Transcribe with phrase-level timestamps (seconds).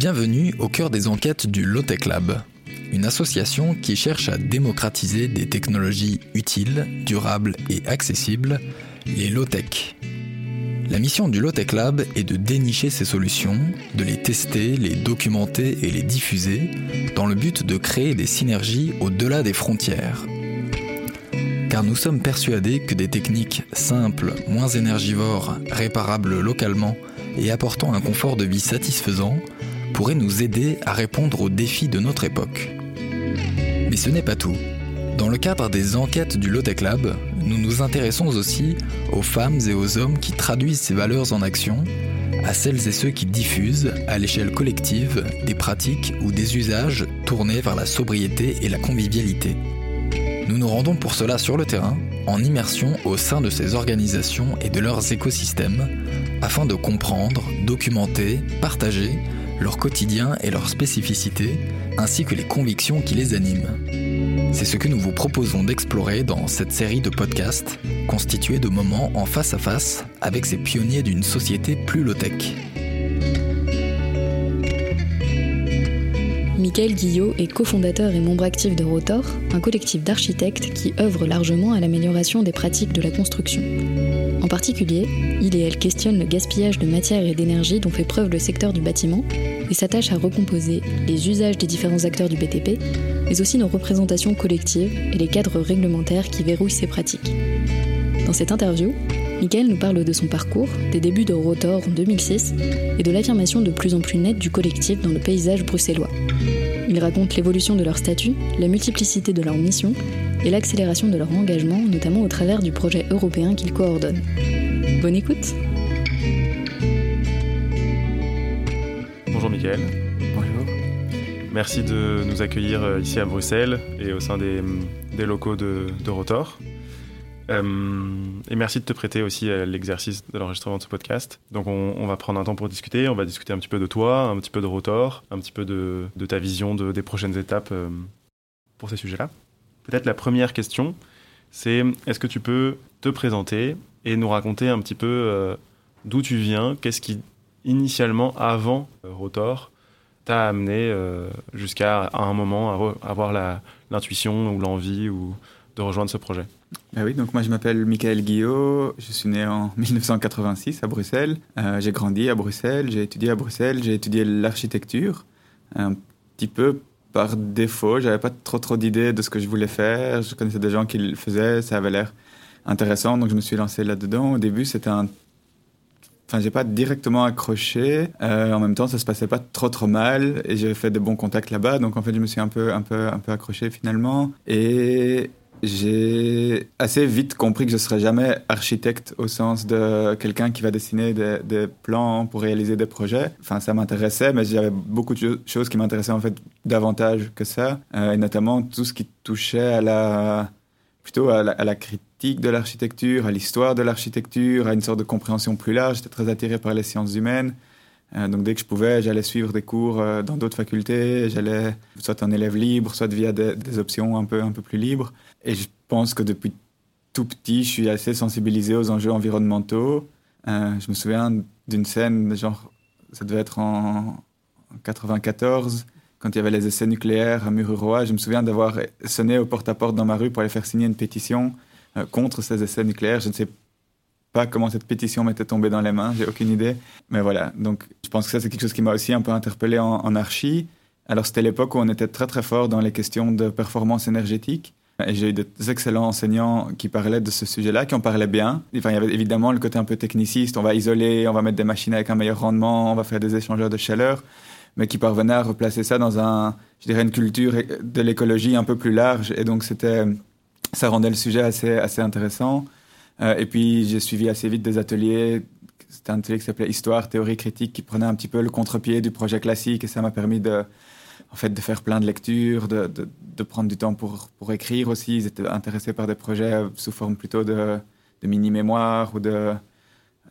[0.00, 2.40] Bienvenue au cœur des enquêtes du Lotech Lab,
[2.90, 8.60] une association qui cherche à démocratiser des technologies utiles, durables et accessibles,
[9.04, 9.96] les low-tech.
[10.88, 13.60] La mission du Lotech Lab est de dénicher ces solutions,
[13.94, 16.70] de les tester, les documenter et les diffuser,
[17.14, 20.24] dans le but de créer des synergies au-delà des frontières.
[21.68, 26.96] Car nous sommes persuadés que des techniques simples, moins énergivores, réparables localement
[27.36, 29.36] et apportant un confort de vie satisfaisant
[29.92, 32.70] pourraient nous aider à répondre aux défis de notre époque.
[33.90, 34.56] Mais ce n'est pas tout.
[35.18, 38.76] Dans le cadre des enquêtes du Lotech Lab, nous nous intéressons aussi
[39.12, 41.84] aux femmes et aux hommes qui traduisent ces valeurs en action,
[42.44, 47.60] à celles et ceux qui diffusent, à l'échelle collective, des pratiques ou des usages tournés
[47.60, 49.56] vers la sobriété et la convivialité.
[50.48, 51.96] Nous nous rendons pour cela sur le terrain,
[52.26, 55.88] en immersion au sein de ces organisations et de leurs écosystèmes,
[56.42, 59.10] afin de comprendre, documenter, partager
[59.60, 61.58] leur quotidien et leurs spécificités,
[61.98, 63.68] ainsi que les convictions qui les animent.
[64.52, 69.12] C'est ce que nous vous proposons d'explorer dans cette série de podcasts, constituée de moments
[69.14, 72.54] en face à face avec ces pionniers d'une société plus low-tech.
[76.58, 81.72] Michael Guillot est cofondateur et membre actif de Rotor, un collectif d'architectes qui œuvre largement
[81.72, 83.62] à l'amélioration des pratiques de la construction.
[84.42, 85.06] En particulier,
[85.40, 88.72] il et elle questionnent le gaspillage de matière et d'énergie dont fait preuve le secteur
[88.72, 89.24] du bâtiment
[89.70, 92.78] et s'attachent à recomposer les usages des différents acteurs du BTP,
[93.26, 97.32] mais aussi nos représentations collectives et les cadres réglementaires qui verrouillent ces pratiques.
[98.26, 98.92] Dans cette interview,
[99.40, 102.54] Michael nous parle de son parcours, des débuts de Rotor en 2006
[102.98, 106.10] et de l'affirmation de plus en plus nette du collectif dans le paysage bruxellois.
[106.88, 109.94] Il raconte l'évolution de leur statut, la multiplicité de leurs missions
[110.44, 114.20] et l'accélération de leur engagement, notamment au travers du projet européen qu'ils coordonnent.
[115.00, 115.54] Bonne écoute
[119.60, 119.80] Michael.
[120.34, 120.64] Bonjour.
[121.52, 124.62] Merci de nous accueillir euh, ici à Bruxelles et au sein des,
[125.14, 126.58] des locaux de, de Rotor.
[127.50, 131.40] Euh, et merci de te prêter aussi à l'exercice de l'enregistrement de ce podcast.
[131.50, 133.78] Donc on, on, va prendre un temps pour discuter, on va discuter un petit peu
[133.78, 136.90] de toi, un petit peu de Rotor, un petit peu de, de ta vision de,
[136.90, 137.90] des prochaines étapes euh,
[138.78, 139.28] pour ces sujets-là.
[139.82, 140.94] Peut-être la première question,
[141.50, 143.76] c'est est-ce que tu peux te présenter
[144.06, 145.56] et nous raconter un petit peu euh,
[146.06, 147.20] d'où tu viens, qu'est-ce qui
[147.64, 149.70] initialement, avant euh, Rotor,
[150.24, 153.32] t'a amené euh, jusqu'à un moment à avoir
[153.90, 155.34] l'intuition ou l'envie ou
[155.76, 156.46] de rejoindre ce projet.
[156.96, 161.36] Ah oui, donc moi je m'appelle Michael Guillot, je suis né en 1986 à Bruxelles,
[161.58, 165.24] euh, j'ai grandi à Bruxelles, j'ai étudié à Bruxelles, j'ai étudié l'architecture,
[165.74, 165.94] un
[166.36, 166.80] petit peu
[167.12, 170.60] par défaut, j'avais pas trop trop d'idées de ce que je voulais faire, je connaissais
[170.60, 172.12] des gens qui le faisaient, ça avait l'air
[172.66, 174.34] intéressant, donc je me suis lancé là-dedans.
[174.34, 175.08] Au début c'était un
[176.30, 178.06] Enfin, j'ai pas directement accroché.
[178.22, 181.00] Euh, en même temps, ça se passait pas trop trop mal et j'ai fait de
[181.00, 181.80] bons contacts là-bas.
[181.80, 184.30] Donc en fait, je me suis un peu un peu un peu accroché finalement.
[184.46, 185.32] Et
[185.64, 190.70] j'ai assez vite compris que je serais jamais architecte au sens de quelqu'un qui va
[190.70, 193.32] dessiner des, des, plans pour réaliser des projets.
[193.40, 197.80] Enfin, ça m'intéressait, mais j'avais beaucoup de choses qui m'intéressaient en fait davantage que ça,
[197.96, 200.50] euh, et notamment tout ce qui touchait à la
[201.10, 205.56] plutôt à la, critique de l'architecture, à l'histoire de l'architecture, à une sorte de compréhension
[205.56, 205.96] plus large.
[205.96, 207.56] J'étais très attiré par les sciences humaines.
[208.14, 211.28] Euh, donc dès que je pouvais, j'allais suivre des cours euh, dans d'autres facultés.
[211.28, 215.12] J'allais soit en élève libre, soit via des, options un peu, un peu plus libres.
[215.44, 216.52] Et je pense que depuis
[217.12, 220.08] tout petit, je suis assez sensibilisé aux enjeux environnementaux.
[220.46, 221.32] Euh, je me souviens
[221.66, 222.70] d'une scène, genre,
[223.12, 224.22] ça devait être en,
[224.72, 225.86] en 94,
[226.20, 228.04] quand il y avait les essais nucléaires à Mururoa.
[228.04, 230.86] Je me souviens d'avoir sonné au porte-à-porte -porte dans ma rue pour aller faire signer
[230.86, 231.52] une pétition
[231.96, 233.20] euh, contre ces essais nucléaires.
[233.20, 233.48] Je ne sais
[234.32, 236.76] pas comment cette pétition m'était tombée dans les mains, j'ai aucune idée.
[237.08, 239.32] Mais voilà, donc je pense que ça c'est quelque chose qui m'a aussi un peu
[239.32, 240.68] interpellé en, en archi.
[241.08, 244.74] Alors c'était l'époque où on était très très fort dans les questions de performance énergétique.
[245.06, 248.62] Et j'ai eu des excellents enseignants qui parlaient de ce sujet-là, qui en parlaient bien.
[248.76, 251.42] Enfin, il y avait évidemment le côté un peu techniciste, on va isoler, on va
[251.42, 254.22] mettre des machines avec un meilleur rendement, on va faire des échangeurs de chaleur,
[254.76, 258.64] mais qui parvenaient à replacer ça dans un, je dirais, une culture de l'écologie un
[258.64, 259.32] peu plus large.
[259.36, 260.04] Et donc c'était,
[260.72, 262.64] ça rendait le sujet assez, assez intéressant.
[263.20, 265.42] Euh, et puis, j'ai suivi assez vite des ateliers.
[265.88, 269.00] C'était un atelier qui s'appelait Histoire, théorie critique, qui prenait un petit peu le contre-pied
[269.00, 269.84] du projet classique.
[269.84, 270.64] Et ça m'a permis de,
[271.30, 274.88] en fait, de faire plein de lectures, de, de, prendre du temps pour, pour écrire
[274.88, 275.16] aussi.
[275.16, 277.78] Ils étaient intéressés par des projets sous forme plutôt de,
[278.22, 279.54] de mini-mémoires ou de,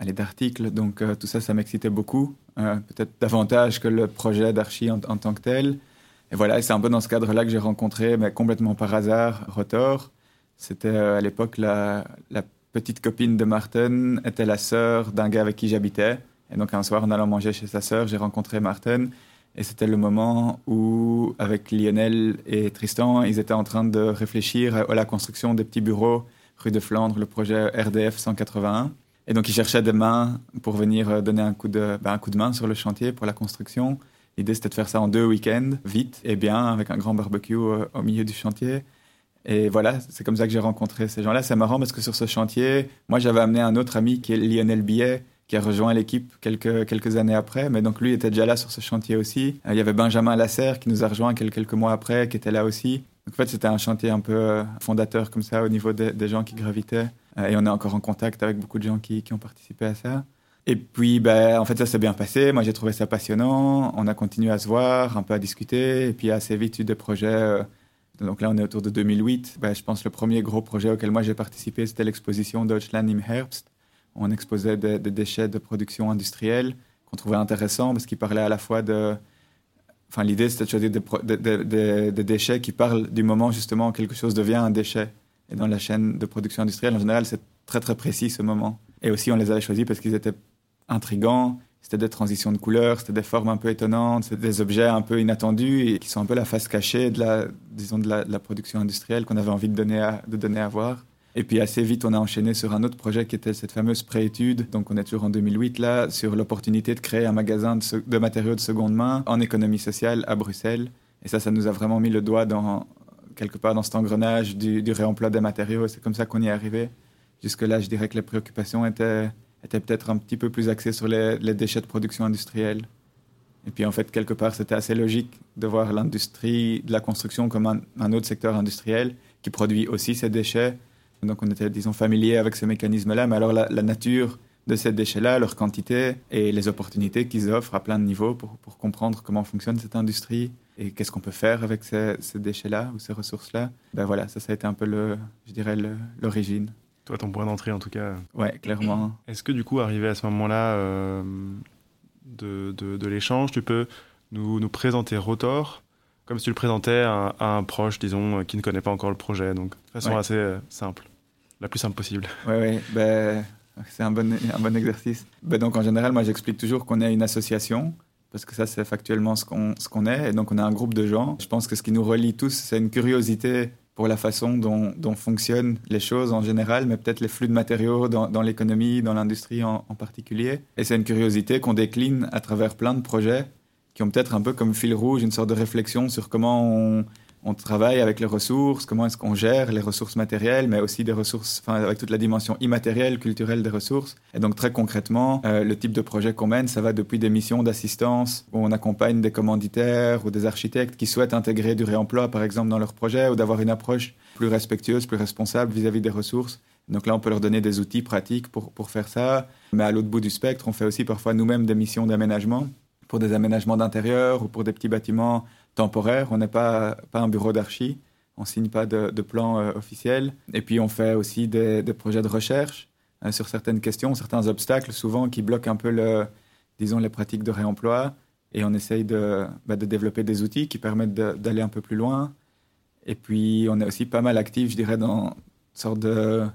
[0.01, 0.71] d'articles.
[0.71, 2.35] Donc, euh, tout ça, ça m'excitait beaucoup.
[2.57, 5.77] Euh, Peut-être davantage que le projet d'archi en, tant que tel.
[6.31, 9.45] Et voilà, c'est un peu dans ce cadre-là que j'ai rencontré, mais complètement par hasard,
[9.49, 10.11] Rotor.
[10.57, 15.55] C'était à l'époque la, la petite copine de Martin était la sœur d'un gars avec
[15.55, 16.19] qui j'habitais.
[16.51, 19.07] Et donc un soir, en allant manger chez sa sœur, j'ai rencontré Martin.
[19.55, 24.85] Et c'était le moment où, avec Lionel et Tristan, ils étaient en train de réfléchir
[24.89, 26.25] à la construction des petits bureaux
[26.57, 28.91] rue de Flandre, le projet RDF 181.
[29.29, 32.17] Et donc, ils cherchaient des mains pour venir euh, donner un coup de, ben, un
[32.17, 33.99] coup de main sur le chantier pour la construction.
[34.37, 37.53] L'idée, c'était de faire ça en deux week-ends, vite et bien, avec un grand barbecue
[37.53, 38.83] euh, au milieu du chantier.
[39.45, 41.43] Et voilà, c'est comme ça que j'ai rencontré ces gens-là.
[41.43, 44.37] C'est marrant parce que sur ce chantier, moi, j'avais amené un autre ami qui est
[44.37, 47.69] Lionel Billet, qui a rejoint l'équipe quelques, quelques années après.
[47.69, 49.59] Mais donc, lui était déjà là sur ce chantier aussi.
[49.67, 52.37] Euh, il y avait Benjamin Lasserre qui nous a rejoint quelques, quelques mois après, qui
[52.37, 53.03] était là aussi.
[53.29, 56.43] Donc, en fait, c'était un chantier un peu fondateur comme ça au niveau des gens
[56.43, 57.09] qui gravitaient.
[57.37, 59.93] Euh, et on est encore en contact avec beaucoup de gens qui, ont participé à
[59.93, 60.25] ça.
[60.65, 62.51] Et puis, ben, en fait, ça s'est bien passé.
[62.51, 63.93] Moi, j'ai trouvé ça passionnant.
[63.95, 66.07] On a continué à se voir, un peu à discuter.
[66.07, 67.27] Et puis, assez vite, eu des projets.
[67.27, 67.63] Euh,
[68.19, 69.57] donc là, on est autour de 2008.
[69.59, 73.07] Ben, je pense que le premier gros projet auquel moi j'ai participé, c'était l'exposition Deutschland
[73.07, 73.71] im Herbst.
[74.15, 76.73] On exposait des, déchets de production industrielle
[77.05, 79.15] qu'on trouvait intéressants parce qu'ils parlaient à la fois de.
[80.09, 84.15] Enfin, l'idée, c'était de choisir des, des, déchets qui parlent du moment justement où quelque
[84.15, 85.13] chose devient un déchet.
[85.51, 88.79] Et dans la chaîne de production industrielle, en général, c'est très très précis ce moment.
[89.01, 90.33] Et aussi, on les avait choisis parce qu'ils étaient
[90.87, 91.59] intrigants.
[91.81, 95.01] C'était des transitions de couleurs, c'était des formes un peu étonnantes, c'était des objets un
[95.01, 98.25] peu inattendus et qui sont un peu la face cachée de la, disons, de la,
[98.25, 101.05] de la production industrielle qu'on avait envie de donner, à, de donner à voir.
[101.35, 104.03] Et puis assez vite, on a enchaîné sur un autre projet qui était cette fameuse
[104.03, 104.69] préétude.
[104.71, 108.55] Donc on est toujours en 2008 là, sur l'opportunité de créer un magasin de, matériaux
[108.55, 110.91] de seconde main en économie sociale à Bruxelles.
[111.23, 112.87] Et ça, ça nous a vraiment mis le doigt dans,
[113.39, 115.87] quelque part dans cet engrenage du, réemploi des matériaux.
[115.87, 116.89] C'est comme ça qu'on y est arrivé.
[117.41, 119.31] Jusque-là, je dirais que les préoccupations étaient,
[119.63, 122.81] étaient peut-être un petit peu plus axées sur les, déchets de production industrielle.
[123.65, 127.47] Et puis, en fait, quelque part, c'était assez logique de voir l'industrie de la construction
[127.47, 130.77] comme un, autre secteur industriel qui produit aussi ces déchets.
[131.23, 133.27] Donc, on était, disons, familier avec ce mécanisme-là.
[133.27, 137.83] Mais alors, la, nature de ces déchets-là, leur quantité et les opportunités qu'ils offrent à
[137.83, 141.63] plein de niveaux pour, pour comprendre comment fonctionne cette industrie, et qu'est-ce qu'on peut faire
[141.63, 143.69] avec ces, déchets-là ou ces ressources-là.
[143.93, 145.75] Ben voilà, ça, ça a été un peu, le, je dirais,
[146.21, 146.71] l'origine.
[147.03, 148.15] Toi, ton point d'entrée, en tout cas.
[148.33, 149.11] Ouais, clairement.
[149.27, 151.23] Est-ce que, du coup, arrivé à ce moment-là euh,
[152.25, 153.87] de, de, l'échange, tu peux
[154.31, 155.83] nous, nous, présenter Rotor
[156.29, 159.17] comme si tu le présentais à, un proche, disons, qui ne connaît pas encore le
[159.17, 161.09] projet, donc de façon assez euh, simple,
[161.59, 162.27] la plus simple possible.
[162.47, 163.43] Oui, oui, ben,
[163.89, 165.25] c'est un bon, un bon exercice.
[165.41, 167.95] Ben, donc, en général, moi, j'explique toujours qu'on est une association
[168.31, 170.29] parce que ça, c'est factuellement ce qu'on qu'on est.
[170.29, 171.35] Et donc, on a un groupe de gens.
[171.41, 174.93] Je pense que ce qui nous relie tous, c'est une curiosité pour la façon dont,
[174.95, 179.01] dont, fonctionnent les choses en général, mais peut-être les flux de matériaux dans, dans l'économie,
[179.01, 180.61] dans l'industrie en, en, particulier.
[180.77, 183.47] Et c'est une curiosité qu'on décline à travers plein de projets
[183.99, 187.03] qui ont peut-être un peu comme fil rouge une sorte de réflexion sur comment
[187.43, 191.11] on, travaille avec les ressources, comment est-ce qu'on gère les ressources matérielles, mais aussi des
[191.11, 194.15] ressources, avec toute la dimension immatérielle, culturelle des ressources.
[194.33, 197.29] Et donc très concrètement, euh, le type de projet qu'on mène, ça va depuis des
[197.29, 202.31] missions d'assistance où on accompagne des commanditaires ou des architectes qui souhaitent intégrer du réemploi,
[202.31, 206.09] par exemple, dans leur projet, ou d'avoir une approche plus respectueuse, plus responsable vis-à-vis des
[206.09, 206.61] ressources.
[206.87, 209.49] Donc là, on peut leur donner des outils pratiques pour, pour faire ça.
[209.73, 212.69] Mais à l'autre bout du spectre, on fait aussi parfois nous-mêmes des missions d'aménagement
[213.09, 215.43] pour des aménagements d'intérieur ou pour des petits bâtiments
[215.75, 216.27] temporaire.
[216.31, 217.97] On n'est pas, pas un bureau d'archi.
[218.37, 220.33] On signe pas de, de plan euh, officiel.
[220.53, 222.87] Et puis, on fait aussi des, projets de recherche
[223.25, 225.91] euh, sur certaines questions, certains obstacles, souvent qui bloquent un peu,
[226.77, 228.13] disons, les pratiques de réemploi.
[228.53, 231.95] Et on essaye de, bah, de développer des outils qui permettent d'aller un peu plus
[231.95, 232.31] loin.
[233.07, 235.33] Et puis, on est aussi pas mal actif, je dirais, dans une
[235.73, 236.45] sorte de,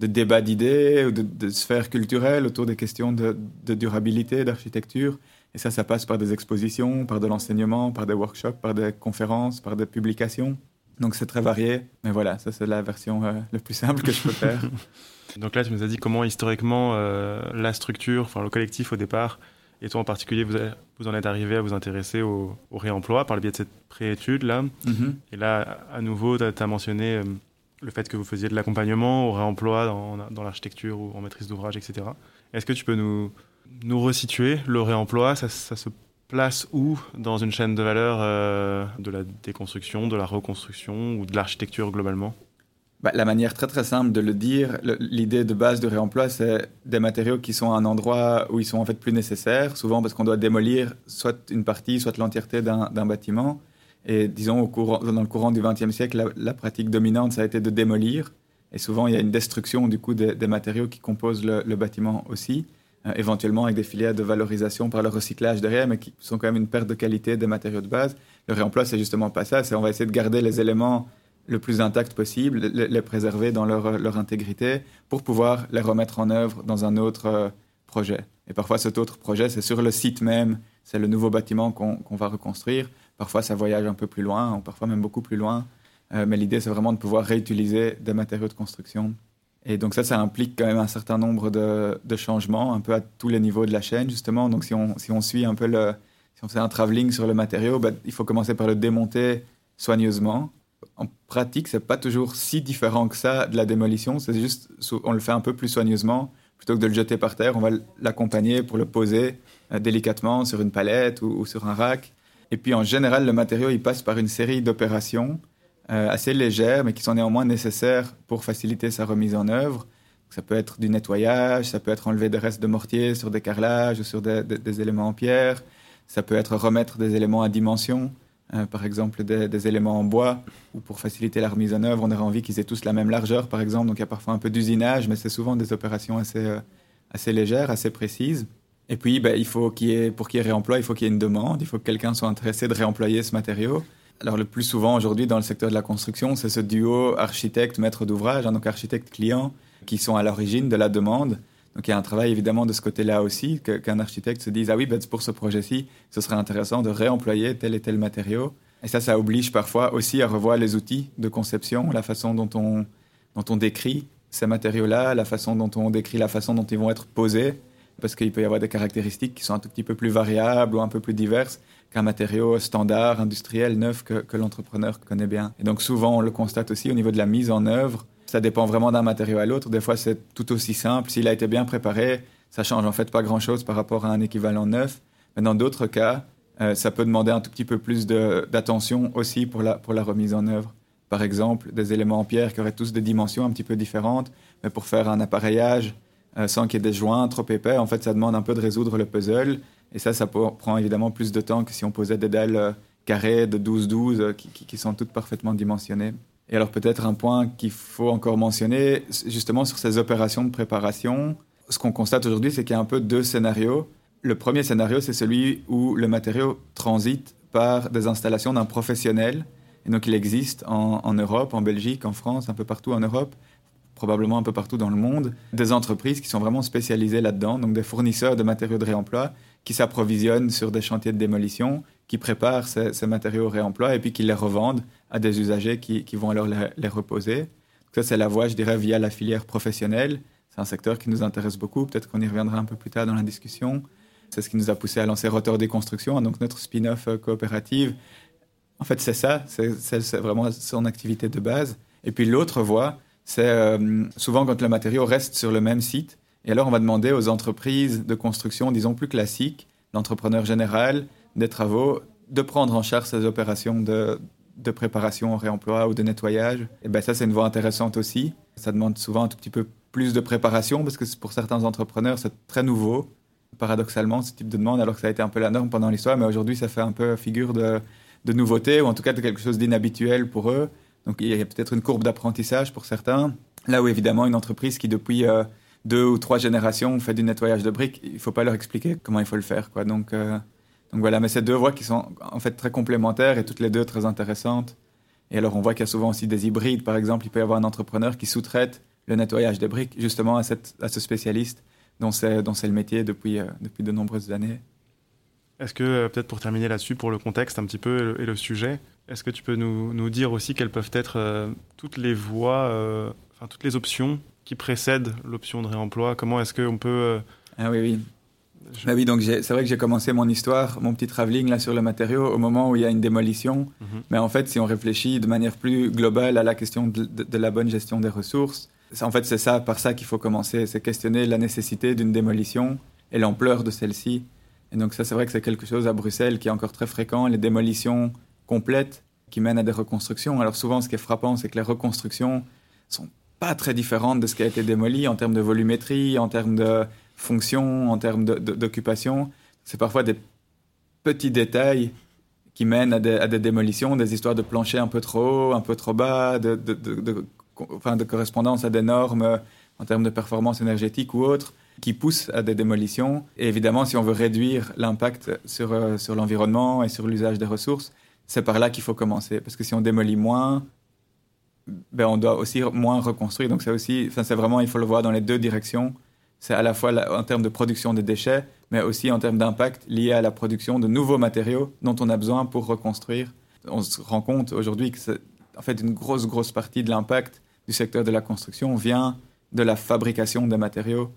[0.00, 5.16] de débat d'idées ou de, de sphères culturelles autour des questions de durabilité, d'architecture.
[5.54, 8.92] Et ça, ça passe par des expositions, par de l'enseignement, par des workshops, par des
[8.92, 10.56] conférences, par des publications.
[11.00, 11.82] Donc c'est très varié.
[12.04, 14.60] Mais voilà, ça c'est la version euh, la plus simple que je peux faire.
[15.36, 18.96] Donc là, tu nous as dit comment historiquement euh, la structure, enfin le collectif au
[18.96, 19.38] départ,
[19.80, 20.58] et toi en particulier, vous,
[20.98, 24.42] vous en êtes arrivé à vous intéresser au, réemploi par le biais de cette préétude
[24.42, 24.62] là.
[24.62, 25.14] Mm-hmm.
[25.32, 27.22] Et là, à nouveau, tu as, mentionné euh,
[27.80, 31.48] le fait que vous faisiez de l'accompagnement au réemploi dans, dans l'architecture ou en maîtrise
[31.48, 32.06] d'ouvrage, etc.
[32.52, 33.32] Est-ce que tu peux nous,
[33.82, 35.88] nous resituer le réemploi ça, se
[36.28, 41.26] place où dans une chaîne de valeur euh, de la déconstruction, de la reconstruction ou
[41.26, 42.34] de l'architecture globalement?
[43.02, 46.68] Bah, La manière très très simple de le dire, l'idée de base du réemploi, c'est
[46.86, 50.02] des matériaux qui sont à un endroit où ils sont en fait plus nécessaires, souvent
[50.02, 53.60] parce qu'on doit démolir soit une partie, soit l'entièreté d'un bâtiment.
[54.06, 57.44] Et disons, au courant, dans le courant du XXe siècle, la, pratique dominante, ça a
[57.44, 58.32] été de démolir.
[58.72, 62.24] Et souvent, il y a une destruction du coup des, matériaux qui composent le bâtiment
[62.28, 62.66] aussi.
[63.06, 66.48] Euh, éventuellement avec des filières de valorisation par le recyclage derrière, mais qui sont quand
[66.48, 68.14] même une perte de qualité des matériaux de base.
[68.46, 69.64] Le réemploi, c'est justement pas ça.
[69.64, 71.08] C'est on va essayer de garder les éléments
[71.46, 76.62] le plus intacts possible, les, préserver dans leur, intégrité pour pouvoir les remettre en œuvre
[76.62, 77.48] dans un autre euh,
[77.86, 78.20] projet.
[78.48, 82.16] Et parfois, cet autre projet, c'est sur le site même c'est le nouveau bâtiment qu'on
[82.16, 82.90] va reconstruire.
[83.16, 85.66] Parfois, ça voyage un peu plus loin, ou parfois même beaucoup plus loin.
[86.12, 89.14] Euh, mais l'idée, c'est vraiment de pouvoir réutiliser des matériaux de construction.
[89.66, 93.00] Et donc ça, ça implique quand même un certain nombre de, changements, un peu à
[93.00, 94.48] tous les niveaux de la chaîne, justement.
[94.48, 95.92] Donc si on, si on suit un peu le...
[96.34, 99.44] Si on fait un travelling sur le matériau, bah, il faut commencer par le démonter
[99.76, 100.50] soigneusement.
[100.96, 104.18] En pratique, c'est pas toujours si différent que ça de la démolition.
[104.18, 104.70] C'est juste,
[105.04, 106.32] on le fait un peu plus soigneusement.
[106.56, 109.40] Plutôt que de le jeter par terre, on va l'accompagner pour le poser
[109.72, 112.12] euh, délicatement sur une palette ou, sur un rack.
[112.50, 115.40] Et puis en général, le matériau, il passe par une série d'opérations
[115.90, 119.86] assez légères, mais qui sont néanmoins nécessaires pour faciliter sa remise en œuvre.
[120.30, 123.40] Ça peut être du nettoyage, ça peut être enlever des restes de mortier sur des
[123.40, 125.64] carrelages ou sur des, éléments en pierre,
[126.06, 128.12] ça peut être remettre des éléments à dimension,
[128.54, 130.42] euh, par exemple des, des, éléments en bois,
[130.72, 133.10] ou pour faciliter la remise en œuvre, on aurait envie qu'ils aient tous la même
[133.10, 135.72] largeur, par exemple, donc il y a parfois un peu d'usinage, mais c'est souvent des
[135.72, 136.60] opérations assez, euh,
[137.10, 138.46] assez légères, assez précises.
[138.88, 140.94] Et puis, ben, il faut qu'il y ait, pour qu'il y ait réemploi, il faut
[140.94, 143.84] qu'il y ait une demande, il faut que quelqu'un soit intéressé de réemployer ce matériau.
[144.22, 148.04] Alors le plus souvent aujourd'hui dans le secteur de la construction, c'est ce duo architecte-maître
[148.04, 149.54] d'ouvrage, hein, donc architecte-client,
[149.86, 151.38] qui sont à l'origine de la demande.
[151.74, 154.68] Donc il y a un travail évidemment de ce côté-là aussi, qu'un architecte se dise
[154.68, 158.52] ah oui, ben, pour ce projet-ci, ce serait intéressant de réemployer tel et tel matériau.
[158.82, 162.50] Et ça, ça oblige parfois aussi à revoir les outils de conception, la façon dont
[162.54, 162.84] on,
[163.36, 166.90] dont on décrit ces matériaux-là, la façon dont on décrit la façon dont ils vont
[166.90, 167.58] être posés,
[168.02, 170.76] parce qu'il peut y avoir des caractéristiques qui sont un tout petit peu plus variables
[170.76, 171.58] ou un peu plus diverses
[171.90, 175.52] qu'un matériau standard, industriel, neuf que, l'entrepreneur connaît bien.
[175.58, 178.06] Et donc souvent, on le constate aussi au niveau de la mise en œuvre.
[178.26, 179.70] Ça dépend vraiment d'un matériau à l'autre.
[179.70, 181.10] Des fois, c'est tout aussi simple.
[181.10, 184.20] S'il a été bien préparé, ça change en fait pas grand-chose par rapport à un
[184.20, 185.00] équivalent neuf.
[185.36, 186.24] Mais dans d'autres cas,
[186.60, 190.02] euh, ça peut demander un tout petit peu plus d'attention aussi pour la, pour la
[190.02, 190.74] remise en œuvre.
[191.08, 194.30] Par exemple, des éléments en pierre qui auraient tous des dimensions un petit peu différentes,
[194.62, 195.94] mais pour faire un appareillage
[196.38, 198.54] euh, sans qu'il y ait des joints trop épais, en fait, ça demande un peu
[198.54, 199.58] de résoudre le puzzle.
[199.92, 202.72] Et ça, ça prend évidemment plus de temps que si on posait des dalles euh,
[203.04, 206.14] carrées de 12-12 euh, qui, sont toutes parfaitement dimensionnées.
[206.48, 211.36] Et alors peut-être un point qu'il faut encore mentionner, justement sur ces opérations de préparation,
[211.68, 213.88] ce qu'on constate aujourd'hui, c'est qu'il y a un peu deux scénarios.
[214.22, 219.44] Le premier scénario, c'est celui où le matériau transite par des installations d'un professionnel.
[219.86, 223.34] Et donc il existe en Europe, en Belgique, en France, un peu partout en Europe,
[224.00, 227.74] probablement un peu partout dans le monde, des entreprises qui sont vraiment spécialisées là-dedans, donc
[227.74, 232.66] des fournisseurs de matériaux de réemploi qui s'approvisionnent sur des chantiers de démolition, qui préparent
[232.66, 234.80] ces, matériaux au réemploi et puis qui les revendent
[235.10, 237.40] à des usagers qui, vont alors les, les reposer.
[237.40, 240.22] Donc ça, c'est la voie, je dirais, via la filière professionnelle.
[240.48, 241.84] C'est un secteur qui nous intéresse beaucoup.
[241.84, 243.82] Peut-être qu'on y reviendra un peu plus tard dans la discussion.
[244.30, 247.18] C'est ce qui nous a poussé à lancer Rotor des Constructions, donc notre spin-off euh,
[247.18, 247.94] coopérative.
[248.78, 251.76] En fait, c'est ça, c'est vraiment son activité de base.
[252.02, 252.98] Et puis l'autre voie,
[253.30, 256.18] c'est euh, souvent quand le matériau reste sur le même site.
[256.44, 261.06] Et alors, on va demander aux entreprises de construction, disons plus classiques, l'entrepreneur général
[261.36, 264.18] des travaux, de prendre en charge ces opérations de,
[264.74, 266.66] préparation au réemploi ou de nettoyage.
[266.82, 268.34] Et ben ça, c'est une voie intéressante aussi.
[268.56, 272.18] Ça demande souvent un tout petit peu plus de préparation parce que pour certains entrepreneurs,
[272.18, 273.14] c'est très nouveau,
[273.58, 275.90] paradoxalement, ce type de demande, alors que ça a été un peu la norme pendant
[275.90, 276.16] l'histoire.
[276.16, 277.80] Mais aujourd'hui, ça fait un peu figure de
[278.32, 280.68] nouveauté ou en tout cas de quelque chose d'inhabituel pour eux.
[281.06, 283.34] Donc il y a peut-être une courbe d'apprentissage pour certains.
[283.66, 285.44] Là où évidemment une entreprise qui depuis euh,
[285.84, 288.96] deux ou trois générations fait du nettoyage de briques, il ne faut pas leur expliquer
[289.02, 289.70] comment il faut le faire.
[289.76, 293.60] Euh, donc voilà, mais c'est deux voies qui sont en fait très complémentaires et toutes
[293.60, 294.76] les deux très intéressantes.
[295.30, 296.84] Et alors on voit qu'il y a souvent aussi des hybrides.
[296.84, 300.36] Par exemple, il peut y avoir un entrepreneur qui sous-traite le nettoyage des briques justement
[300.36, 301.62] à, ce spécialiste
[302.00, 304.60] dont c'est le métier depuis, euh, depuis de nombreuses années.
[305.60, 308.26] Est-ce que, peut-être pour terminer là-dessus, pour le contexte un petit peu et le, et
[308.26, 311.98] le sujet, est-ce que tu peux nous, nous, dire aussi quelles peuvent être euh, toutes
[311.98, 316.16] les voies, euh, enfin toutes les options qui précèdent l'option de réemploi?
[316.16, 316.88] Comment est-ce qu'on peut...
[316.88, 317.18] Euh...
[317.58, 317.98] Ah oui, oui.
[318.72, 318.88] Je...
[318.88, 321.74] Ah oui, donc c'est vrai que j'ai commencé mon histoire, mon petit travelling là sur
[321.74, 323.56] le matériau au moment où il y a une démolition.
[323.80, 324.02] Mm -hmm.
[324.10, 327.24] Mais en fait, si on réfléchit de manière plus globale à la question de, de,
[327.24, 328.70] de la bonne gestion des ressources,
[329.02, 332.78] en fait, c'est ça, par ça qu'il faut commencer, c'est questionner la nécessité d'une démolition
[333.12, 334.22] et l'ampleur de celle-ci.
[334.72, 336.86] Et donc ça, c'est vrai que c'est quelque chose à Bruxelles qui est encore très
[336.86, 338.12] fréquent, les démolitions
[338.46, 340.40] complètes qui mènent à des reconstructions.
[340.40, 342.44] Alors souvent, ce qui est frappant, c'est que les reconstructions
[342.88, 343.08] sont
[343.38, 346.56] pas très différentes de ce qui a été démoli en termes de volumétrie, en termes
[346.56, 346.84] de
[347.16, 349.30] fonction, en termes d'occupation.
[349.64, 350.16] C'est parfois des
[351.02, 351.92] petits détails
[352.54, 355.76] qui mènent à des, démolitions, des histoires de plancher un peu trop haut, un peu
[355.76, 357.24] trop bas, de, de, de,
[358.04, 359.40] correspondance à des normes
[359.78, 363.24] en termes de performance énergétique ou autres, qui poussent à des démolitions.
[363.36, 367.46] Et évidemment, si on veut réduire l'impact sur, euh, sur l'environnement et sur l'usage des
[367.46, 367.92] ressources,
[368.26, 369.40] c'est par là qu'il faut commencer.
[369.40, 370.64] Parce que si on démolit moins,
[371.92, 373.48] ben on doit aussi moins reconstruire.
[373.48, 375.94] Donc c'est aussi, c'est vraiment, il faut le voir dans les deux directions.
[376.38, 379.84] c'est à la fois en termes de production de déchets, mais aussi en termes d'impact
[379.88, 383.32] lié à la production de nouveaux matériaux dont on a besoin pour reconstruire.
[383.66, 384.98] On se rend compte aujourd'hui que
[385.56, 389.18] en fait une grosse grosse partie de l'impact du secteur de la construction vient
[389.52, 391.10] de la fabrication des matériaux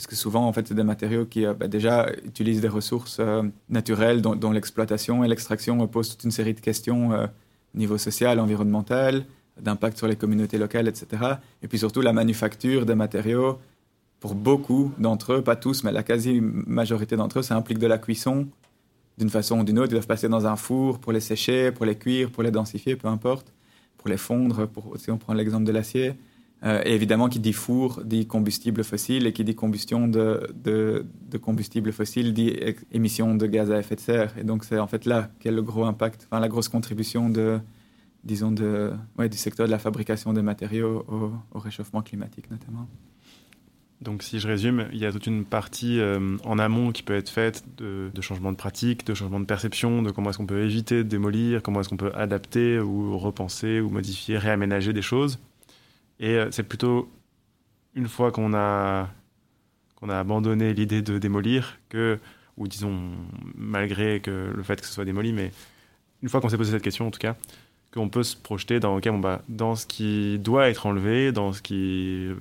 [0.00, 3.18] parce que souvent, en fait, c'est des matériaux qui euh, bah, déjà utilisent des ressources
[3.20, 7.26] euh, naturelles dont, l'exploitation et l'extraction posent toute une série de questions euh,
[7.74, 9.26] au niveau social, environnemental,
[9.60, 11.34] d'impact sur les communautés locales, etc.
[11.62, 13.58] Et puis surtout la manufacture des matériaux,
[14.20, 17.98] pour beaucoup d'entre eux, pas tous, mais la quasi-majorité d'entre eux, ça implique de la
[17.98, 18.48] cuisson
[19.18, 19.90] d'une façon ou d'une autre.
[19.90, 22.96] Ils doivent passer dans un four pour les sécher, pour les cuire, pour les densifier,
[22.96, 23.52] peu importe,
[23.98, 26.14] pour les fondre, pour, si on prend l'exemple de l'acier.
[26.62, 31.06] Euh, et évidemment, qui dit four dit combustible fossile, et qui dit combustion de, de,
[31.30, 32.54] de combustible fossile dit
[32.92, 34.34] émission de gaz à effet de serre.
[34.38, 37.60] Et donc, c'est en fait là qu'est le gros impact, enfin, la grosse contribution de,
[38.24, 42.86] disons, de, du secteur de la fabrication des matériaux au, au, réchauffement climatique notamment.
[44.02, 47.14] Donc, si je résume, il y a toute une partie euh, en amont qui peut
[47.14, 50.46] être faite de, de changement de pratique, de changement de perception, de comment est-ce qu'on
[50.46, 55.02] peut éviter de démolir, comment est-ce qu'on peut adapter ou repenser ou modifier, réaménager des
[55.02, 55.38] choses.
[56.20, 57.10] Et euh, c'est plutôt
[57.94, 59.08] une fois qu'on a,
[59.96, 62.18] qu'on a abandonné l'idée de démolir, que,
[62.56, 63.10] ou disons,
[63.56, 65.50] malgré que le fait que ce soit démoli, mais
[66.22, 67.36] une fois qu'on s'est posé cette question, en tout cas,
[67.92, 71.52] qu'on peut se projeter dans, okay, bon, bah, dans ce qui doit être enlevé, dans
[71.52, 72.36] ce qui euh,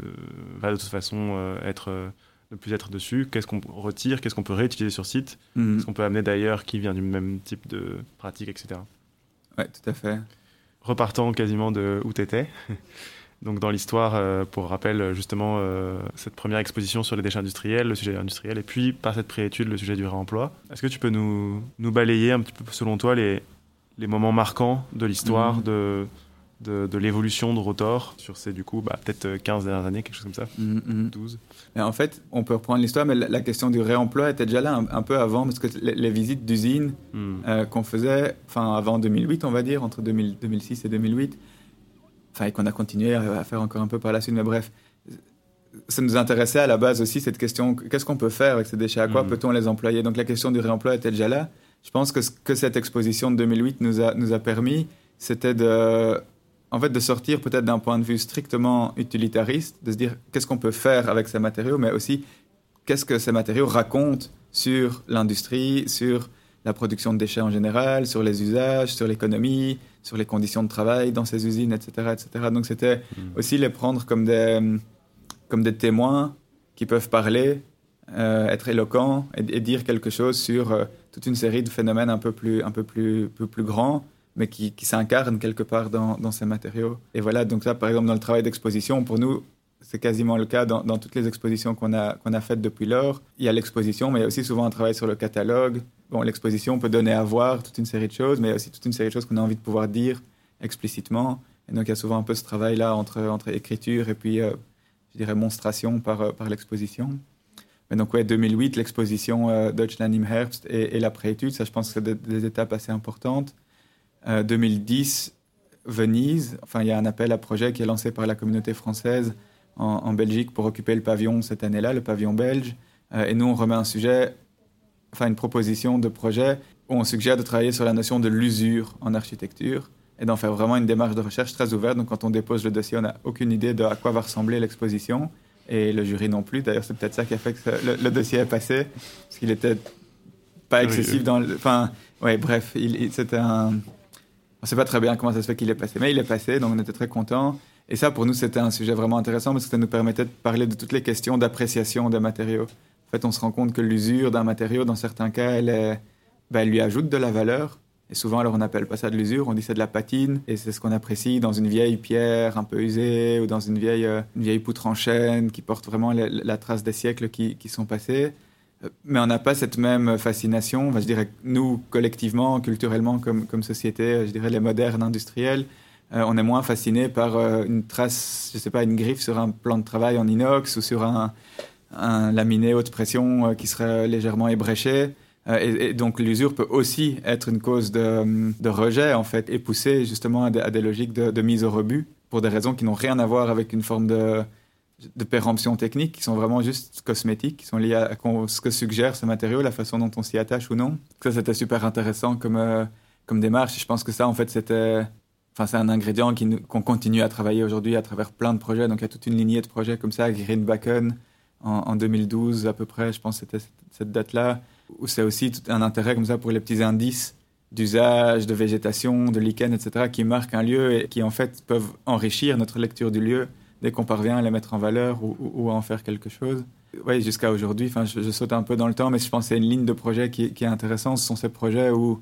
[0.60, 2.12] va de toute façon euh, être,
[2.52, 5.76] ne plus être dessus, qu'est-ce qu'on retire, qu'est-ce qu'on peut réutiliser sur site, mmh.
[5.76, 8.82] qu'est-ce qu'on peut amener d'ailleurs qui vient du même type de pratique, etc.
[9.58, 10.20] Oui, tout à fait.
[10.82, 12.50] Repartant quasiment de où tu étais.
[13.41, 17.88] Donc dans l'histoire, euh, pour rappel, justement, euh, cette première exposition sur les déchets industriels,
[17.88, 20.51] le sujet industriel, et puis par cette préétude, le sujet du réemploi.
[20.72, 23.41] Est-ce que tu peux nous, nous balayer un petit peu, selon toi, les,
[23.98, 25.63] les moments marquants de l'histoire mhm.
[25.63, 26.08] de,
[26.60, 30.15] de, de l'évolution de Rotor sur ces, du coup, bah, peut-être 15 dernières années, quelque
[30.15, 31.39] chose comme ça, 12
[31.75, 31.81] mhm.
[31.81, 35.01] En fait, on peut reprendre l'histoire, mais la, question du réemploi était déjà là un,
[35.01, 37.36] peu avant, parce que les, visites d'usines hmm.
[37.47, 41.39] euh, qu'on faisait, enfin avant 2008, on va dire, entre 2006 et 2008,
[42.39, 44.71] enfin, et qu'on a continué à, faire encore un peu par la suite, mais bref,
[45.88, 48.78] ça nous intéressait à la base aussi cette question qu'est-ce qu'on peut faire avec ces
[48.78, 49.02] déchets?
[49.02, 49.28] À quoi mm.
[49.28, 50.04] peut-on les employer?
[50.04, 51.49] Donc la question du réemploi était déjà là.
[51.84, 55.54] Je pense que ce que cette exposition de 2008 nous a, nous a permis, c'était
[55.54, 56.19] de,
[56.71, 60.47] en fait, de sortir peut-être d'un point de vue strictement utilitariste, de se dire qu'est-ce
[60.47, 62.25] qu'on peut faire avec ces matériaux, mais aussi
[62.86, 66.30] qu'est-ce que ces matériaux racontent sur l'industrie, sur
[66.65, 70.70] la production de déchets en général, sur les usages, sur l'économie, sur les conditions de
[70.70, 72.14] travail dans ces usines, etc.
[72.14, 72.50] etc.
[72.52, 73.38] Donc c'était hmm.
[73.38, 74.60] aussi les prendre comme des,
[75.48, 76.36] comme des témoins
[76.76, 77.62] qui peuvent parler,
[78.18, 82.18] euh, être éloquents et, dire quelque chose sur euh, toute une série de phénomènes un
[82.18, 86.18] peu plus, un peu plus, peu plus grands, mais qui, qui s'incarnent quelque part dans,
[86.18, 86.98] dans, ces matériaux.
[87.14, 89.44] Et voilà, donc ça, par exemple, dans le travail d'exposition, pour nous,
[89.82, 92.86] c'est quasiment le cas dans, dans toutes les expositions qu'on a, qu'on a faites depuis
[92.86, 93.22] lors.
[93.38, 95.82] Il y a l'exposition, mais il y a aussi souvent un travail sur le catalogue,
[96.10, 98.93] bon, l'exposition peut donner à voir toute une série de choses, mais aussi toute une
[98.93, 100.22] série de choses qu'on a envie de pouvoir dire
[100.62, 101.41] explicitement.
[101.69, 104.41] Et donc, il y a souvent un peu ce travail-là entre, entre écriture et puis,
[104.41, 104.52] euh,
[105.13, 107.10] je dirais, monstration par, euh, par l'exposition.
[107.89, 111.93] Mais donc, ouais, 2008, l'exposition euh, Deutschland im Herbst et, la préétude, ça, je pense
[111.93, 113.56] que c'est des, étapes assez importantes.
[114.28, 115.34] 2010,
[115.86, 118.74] Venise, enfin, il y a un appel à projet qui est lancé par la communauté
[118.74, 119.34] française
[119.78, 122.76] en Belgique pour occuper le pavillon cette année-là, le pavillon belge.
[123.13, 124.36] et nous, on remet un sujet
[125.13, 128.95] enfin une proposition de projet où on suggère de travailler sur la notion de l'usure
[129.02, 131.98] en architecture et d'en faire vraiment une démarche de recherche très ouverte.
[131.98, 134.60] Donc quand on dépose le dossier, on n'a aucune idée de à quoi va ressembler
[134.60, 135.30] l'exposition
[135.69, 136.62] et le jury non plus.
[136.62, 137.69] D'ailleurs, c'est peut-être ça qui a fait que
[138.04, 138.88] le, dossier est passé,
[139.28, 139.78] parce qu'il était
[140.67, 141.56] pas excessif dans le...
[141.56, 141.91] Enfin,
[142.22, 143.74] ouais, bref, il, c'était un...
[144.62, 146.17] On ne sait pas très bien comment ça se fait qu'il est passé, mais il
[146.17, 147.58] est passé, donc on était très contents.
[147.88, 150.30] Et ça, pour nous, c'était un sujet vraiment intéressant parce que ça nous permettait de
[150.30, 152.67] parler de toutes les questions d'appréciation des matériaux.
[153.10, 156.00] En fait, on se rend compte que l'usure d'un matériau, dans certains cas, elle,
[156.52, 157.80] ben, elle lui ajoute de la valeur.
[158.12, 160.41] Et souvent, alors on n'appelle pas ça de l'usure, on dit c'est de la patine.
[160.48, 163.78] Et c'est ce qu'on apprécie dans une vieille pierre un peu usée ou dans une
[163.78, 167.56] vieille, euh, une vieille poutre en chêne qui porte vraiment la, trace des siècles qui,
[167.56, 168.32] qui sont passés.
[168.84, 170.91] Euh, mais on n'a pas cette même fascination.
[170.91, 175.65] je dirais nous, collectivement, culturellement, comme, comme société, je dirais les modernes industriels,
[176.12, 179.52] euh, on est moins fasciné par une trace, je sais pas, une griffe sur un
[179.52, 181.34] plan de travail en inox ou sur un,
[181.91, 185.15] un laminé haute pression euh, qui serait légèrement ébréché.
[185.47, 190.06] Euh, et, donc l'usure peut aussi être une cause de, rejet en fait et pousser
[190.06, 193.25] justement à des, logiques de, mise au rebut pour des raisons qui n'ont rien à
[193.25, 194.43] voir avec une forme de,
[195.30, 199.25] péremption technique, qui sont vraiment juste cosmétiques, qui sont liées à, ce que suggère ce
[199.25, 200.97] matériau, la façon dont on s'y attache ou non.
[201.23, 202.86] Ça c'était super intéressant comme, euh,
[203.32, 203.80] démarche.
[203.80, 205.04] Je pense que ça en fait c'était...
[205.54, 206.34] Enfin, c'est un ingrédient
[206.69, 208.88] qu'on continue à travailler aujourd'hui à travers plein de projets.
[208.88, 210.63] Donc, il y a toute une lignée de projets comme ça, Green
[211.62, 214.62] En, 2012 à peu près, je pense que c'était cette date-là,
[214.98, 217.36] où c'est aussi un intérêt comme ça pour les petits indices
[217.72, 221.91] d'usage, de végétation, de lichen, etc., qui marquent un lieu et qui en fait peuvent
[222.06, 223.48] enrichir notre lecture du lieu
[223.82, 226.65] dès qu'on parvient à les mettre en valeur ou, à en faire quelque chose.
[227.06, 229.50] Oui, jusqu'à aujourd'hui, enfin, je, saute un peu dans le temps, mais je pense que
[229.50, 231.19] c'est une ligne de projet qui, est intéressante.
[231.19, 232.19] Ce sont ces projets où,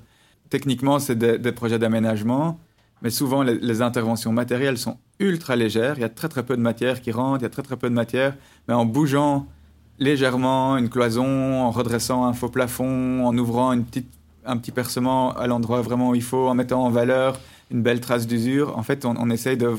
[0.49, 2.59] techniquement, c'est des, projets d'aménagement,
[3.01, 5.95] mais souvent les, interventions matérielles sont ultra légères.
[5.97, 7.77] Il y a très très peu de matière qui rentre, il y a très très
[7.77, 8.35] peu de matière,
[8.67, 9.47] mais en bougeant
[9.99, 14.09] légèrement une cloison, en redressant un faux plafond, en ouvrant une petite,
[14.45, 17.39] un petit percement à l'endroit vraiment où il faut, en mettant en valeur
[17.71, 19.75] une belle trace d'usure, en fait, on, essaye de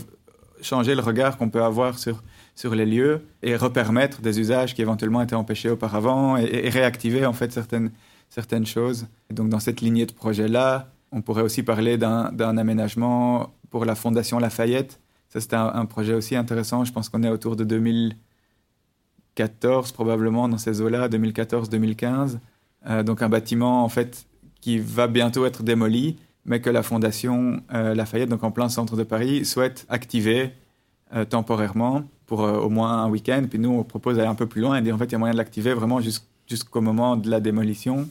[0.61, 2.23] changer le regard qu'on peut avoir sur,
[2.55, 7.33] sur les lieux et repermettre des usages qui éventuellement étaient empêchés auparavant et, réactiver en
[7.33, 7.91] fait certaines,
[8.29, 9.07] certaines choses.
[9.31, 14.39] donc dans cette lignée de projet-là, on pourrait aussi parler d'un aménagement pour la Fondation
[14.39, 15.01] Lafayette.
[15.29, 16.85] Ça, c'était un, projet aussi intéressant.
[16.85, 22.39] Je pense qu'on est autour de 2014 probablement dans ces eaux-là, 2014-2015.
[22.89, 24.27] Euh, donc un bâtiment en fait
[24.61, 28.97] qui va bientôt être démoli mais que la Fondation euh, Lafayette, donc en plein centre
[28.97, 30.53] de Paris, souhaite activer
[31.15, 33.45] euh, temporairement pour au moins un week-end.
[33.51, 35.15] Puis nous, on propose d'aller un peu plus loin et dire en fait, il y
[35.15, 38.09] a moyen de l'activer vraiment jusqu'au moment de la démolition.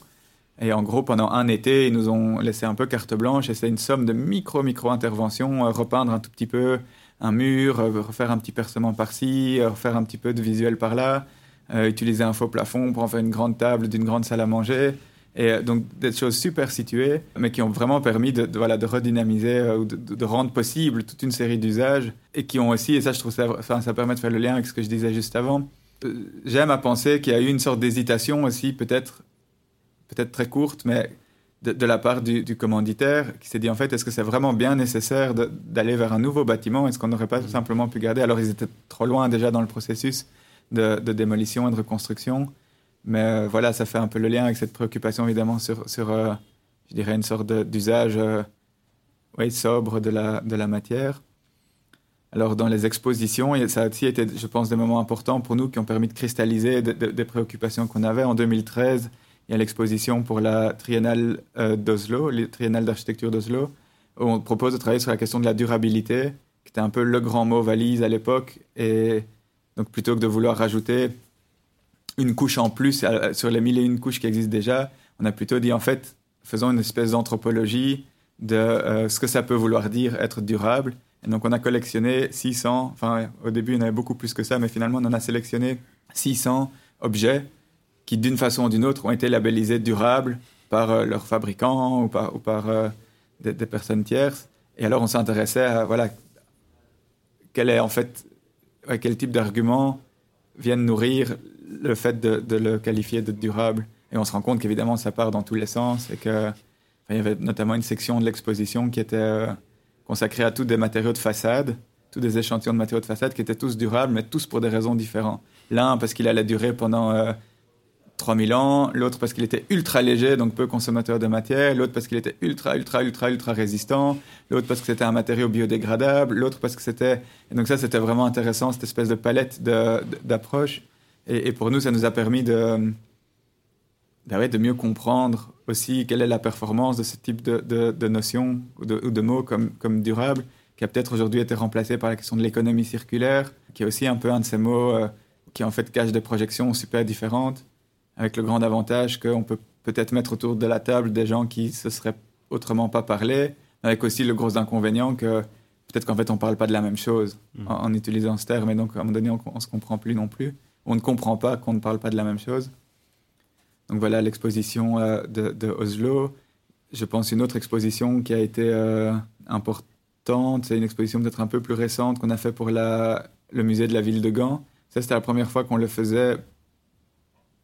[0.60, 3.54] Et en gros, pendant un été, ils nous ont laissé un peu carte blanche et
[3.54, 6.80] c'est une somme de micro-micro-interventions, repeindre un tout petit peu
[7.20, 11.26] un mur, refaire un petit percement par-ci, refaire un petit peu de visuel par-là,
[11.74, 14.94] utiliser un faux plafond pour en faire une grande table d'une grande salle à manger.
[15.38, 18.88] Et euh, donc des choses super situées, mais qui ont vraiment permis de, voilà, de
[18.88, 23.12] redynamiser euh, de, rendre possible toute une série d'usages et qui ont aussi, et ça
[23.12, 25.36] je trouve ça, ça permet de faire le lien avec ce que je disais juste
[25.36, 25.70] avant,
[26.06, 29.22] euh, j'aime à penser qu'il y a eu une sorte d'hésitation aussi, peut-être
[30.08, 31.12] peut-être très courte, mais
[31.64, 34.76] de, la part du, commanditaire qui s'est dit en fait est-ce que c'est vraiment bien
[34.76, 36.88] nécessaire d'aller vers un nouveau bâtiment?
[36.88, 38.22] Est-ce qu'on n'aurait pas tout simplement pu garder?
[38.22, 40.28] Alors ils étaient trop loin déjà dans le processus
[40.72, 42.52] de, de démolition et de reconstruction.
[43.06, 46.12] Mais euh, voilà, ça fait un peu le lien avec cette préoccupation évidemment sur, sur
[46.12, 46.34] euh,
[46.90, 48.44] je dirais, une sorte d'usage euh,
[49.50, 51.24] sobre de la, de la matière.
[52.32, 55.70] Alors dans les expositions, ça a aussi été, je pense, des moments importants pour nous
[55.70, 58.24] qui ont permis de cristalliser des préoccupations qu'on avait.
[58.24, 59.10] En 2013,
[59.48, 61.42] il y a l'exposition pour la triennale
[61.78, 63.72] d'Oslo, la triennale d'architecture d'Oslo,
[64.20, 66.34] où on propose de travailler sur la question de la durabilité,
[66.66, 68.60] qui était un peu le grand mot valise à l'époque.
[68.76, 69.24] Et
[69.78, 71.12] donc plutôt que de vouloir rajouter
[72.18, 74.92] une couche en plus euh, sur les mille et une couches qui existent déjà.
[75.20, 78.06] On a plutôt dit, en fait, faisons une espèce d'anthropologie
[78.40, 80.96] de euh, ce que ça peut vouloir dire être durable.
[81.26, 84.60] Et donc, on a collectionné 600, enfin, au début, on avait beaucoup plus que ça,
[84.60, 85.80] mais finalement, on en a sélectionné
[86.14, 87.46] 600 objets
[88.08, 90.40] qui, d'une façon ou d'une autre, ont été labellisés durables
[90.70, 92.66] par euh, leurs fabricants ou par, par
[93.40, 94.50] des, personnes tierces.
[94.80, 96.10] Et alors, on s'intéressait à, voilà,
[97.54, 98.26] quel est en fait,
[99.00, 100.00] quel type d'arguments
[100.58, 101.38] viennent nourrir
[101.70, 103.86] le fait de, le qualifier de durable.
[104.12, 106.52] Et on se rend compte qu'évidemment, ça part dans tous les sens et que
[107.10, 109.48] il y avait notamment une section de l'exposition qui était euh,
[110.06, 111.78] consacrée à tous des matériaux de façade,
[112.12, 114.68] tous des échantillons de matériaux de façade qui étaient tous durables, mais tous pour des
[114.68, 115.42] raisons différentes.
[115.72, 117.32] L'un parce qu'il allait durer pendant euh,
[118.18, 122.08] 3000 ans, l'autre parce qu'il était ultra léger, donc peu consommateur de matière, l'autre parce
[122.08, 124.18] qu'il était ultra, ultra, ultra, ultra résistant,
[124.50, 127.22] l'autre parce que c'était un matériau biodégradable, l'autre parce que c'était...
[127.52, 130.82] Donc ça, c'était vraiment intéressant, cette espèce de palette d'approches.
[131.28, 132.94] Et, pour nous, ça nous a permis de,
[134.26, 138.62] bah de mieux comprendre aussi quelle est la performance de ce type de, de, notions
[138.80, 140.44] ou de, mots comme, comme durable,
[140.78, 144.08] qui a peut-être aujourd'hui été remplacé par la question de l'économie circulaire, qui est aussi
[144.08, 145.08] un peu un de ces mots euh,
[145.54, 147.66] qui en fait cache des projections super différentes,
[148.18, 151.72] avec le grand avantage qu'on peut peut-être mettre autour de la table des gens qui
[151.72, 152.16] se seraient
[152.50, 155.42] autrement pas parlé, avec aussi le gros inconvénient que
[155.88, 157.68] peut-être qu'en fait on parle pas de la même chose mmh.
[157.68, 160.16] en, utilisant ce terme, et donc à un moment donné on, on se comprend plus
[160.16, 160.56] non plus
[160.88, 162.72] on ne comprend pas qu'on ne parle pas de la même chose.
[163.90, 166.34] Donc voilà l'exposition euh, de, Oslo.
[166.92, 169.14] Je pense une autre exposition qui a été euh,
[169.48, 173.64] importante, c'est une exposition peut-être un peu plus récente qu'on a fait pour la, le
[173.64, 174.64] musée de la ville de Gand.
[174.90, 176.38] Ça, c'était la première fois qu'on le faisait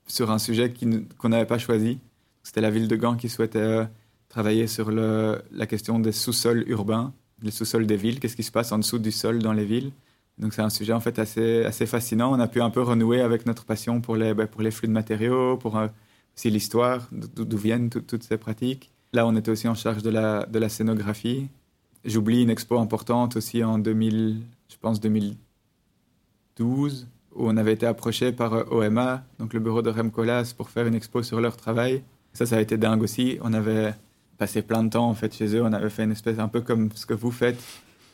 [0.07, 0.73] sur un sujet
[1.17, 1.99] qu'on n'avait pas choisi.
[2.43, 3.85] C'était la ville de Gand qui souhaitait euh,
[4.29, 8.71] travailler sur la question des sous-sols urbains, les sous-sols des villes, qu'est-ce qui se passe
[8.71, 9.91] en dessous du sol dans les villes?
[10.39, 12.33] Donc c'est un sujet en fait assez, assez fascinant.
[12.33, 14.87] On a pu un peu renouer avec notre passion pour les, ben, pour les flux
[14.87, 15.87] de matériaux, pour euh,
[16.35, 18.89] aussi l'histoire, d'où viennent toutes ces pratiques.
[19.13, 21.47] Là, on était aussi en charge de la, de la scénographie.
[22.03, 28.31] J'oublie une expo importante aussi en 2000, je pense 2012, où on avait été approché
[28.31, 32.03] par euh, OMA, donc le bureau de Rem pour faire une expo sur leur travail.
[32.33, 33.37] Ça, ça a été dingue aussi.
[33.41, 33.93] On avait
[34.37, 35.63] passé plein de temps en fait chez eux.
[35.63, 37.61] On avait fait une espèce un peu comme ce que vous faites,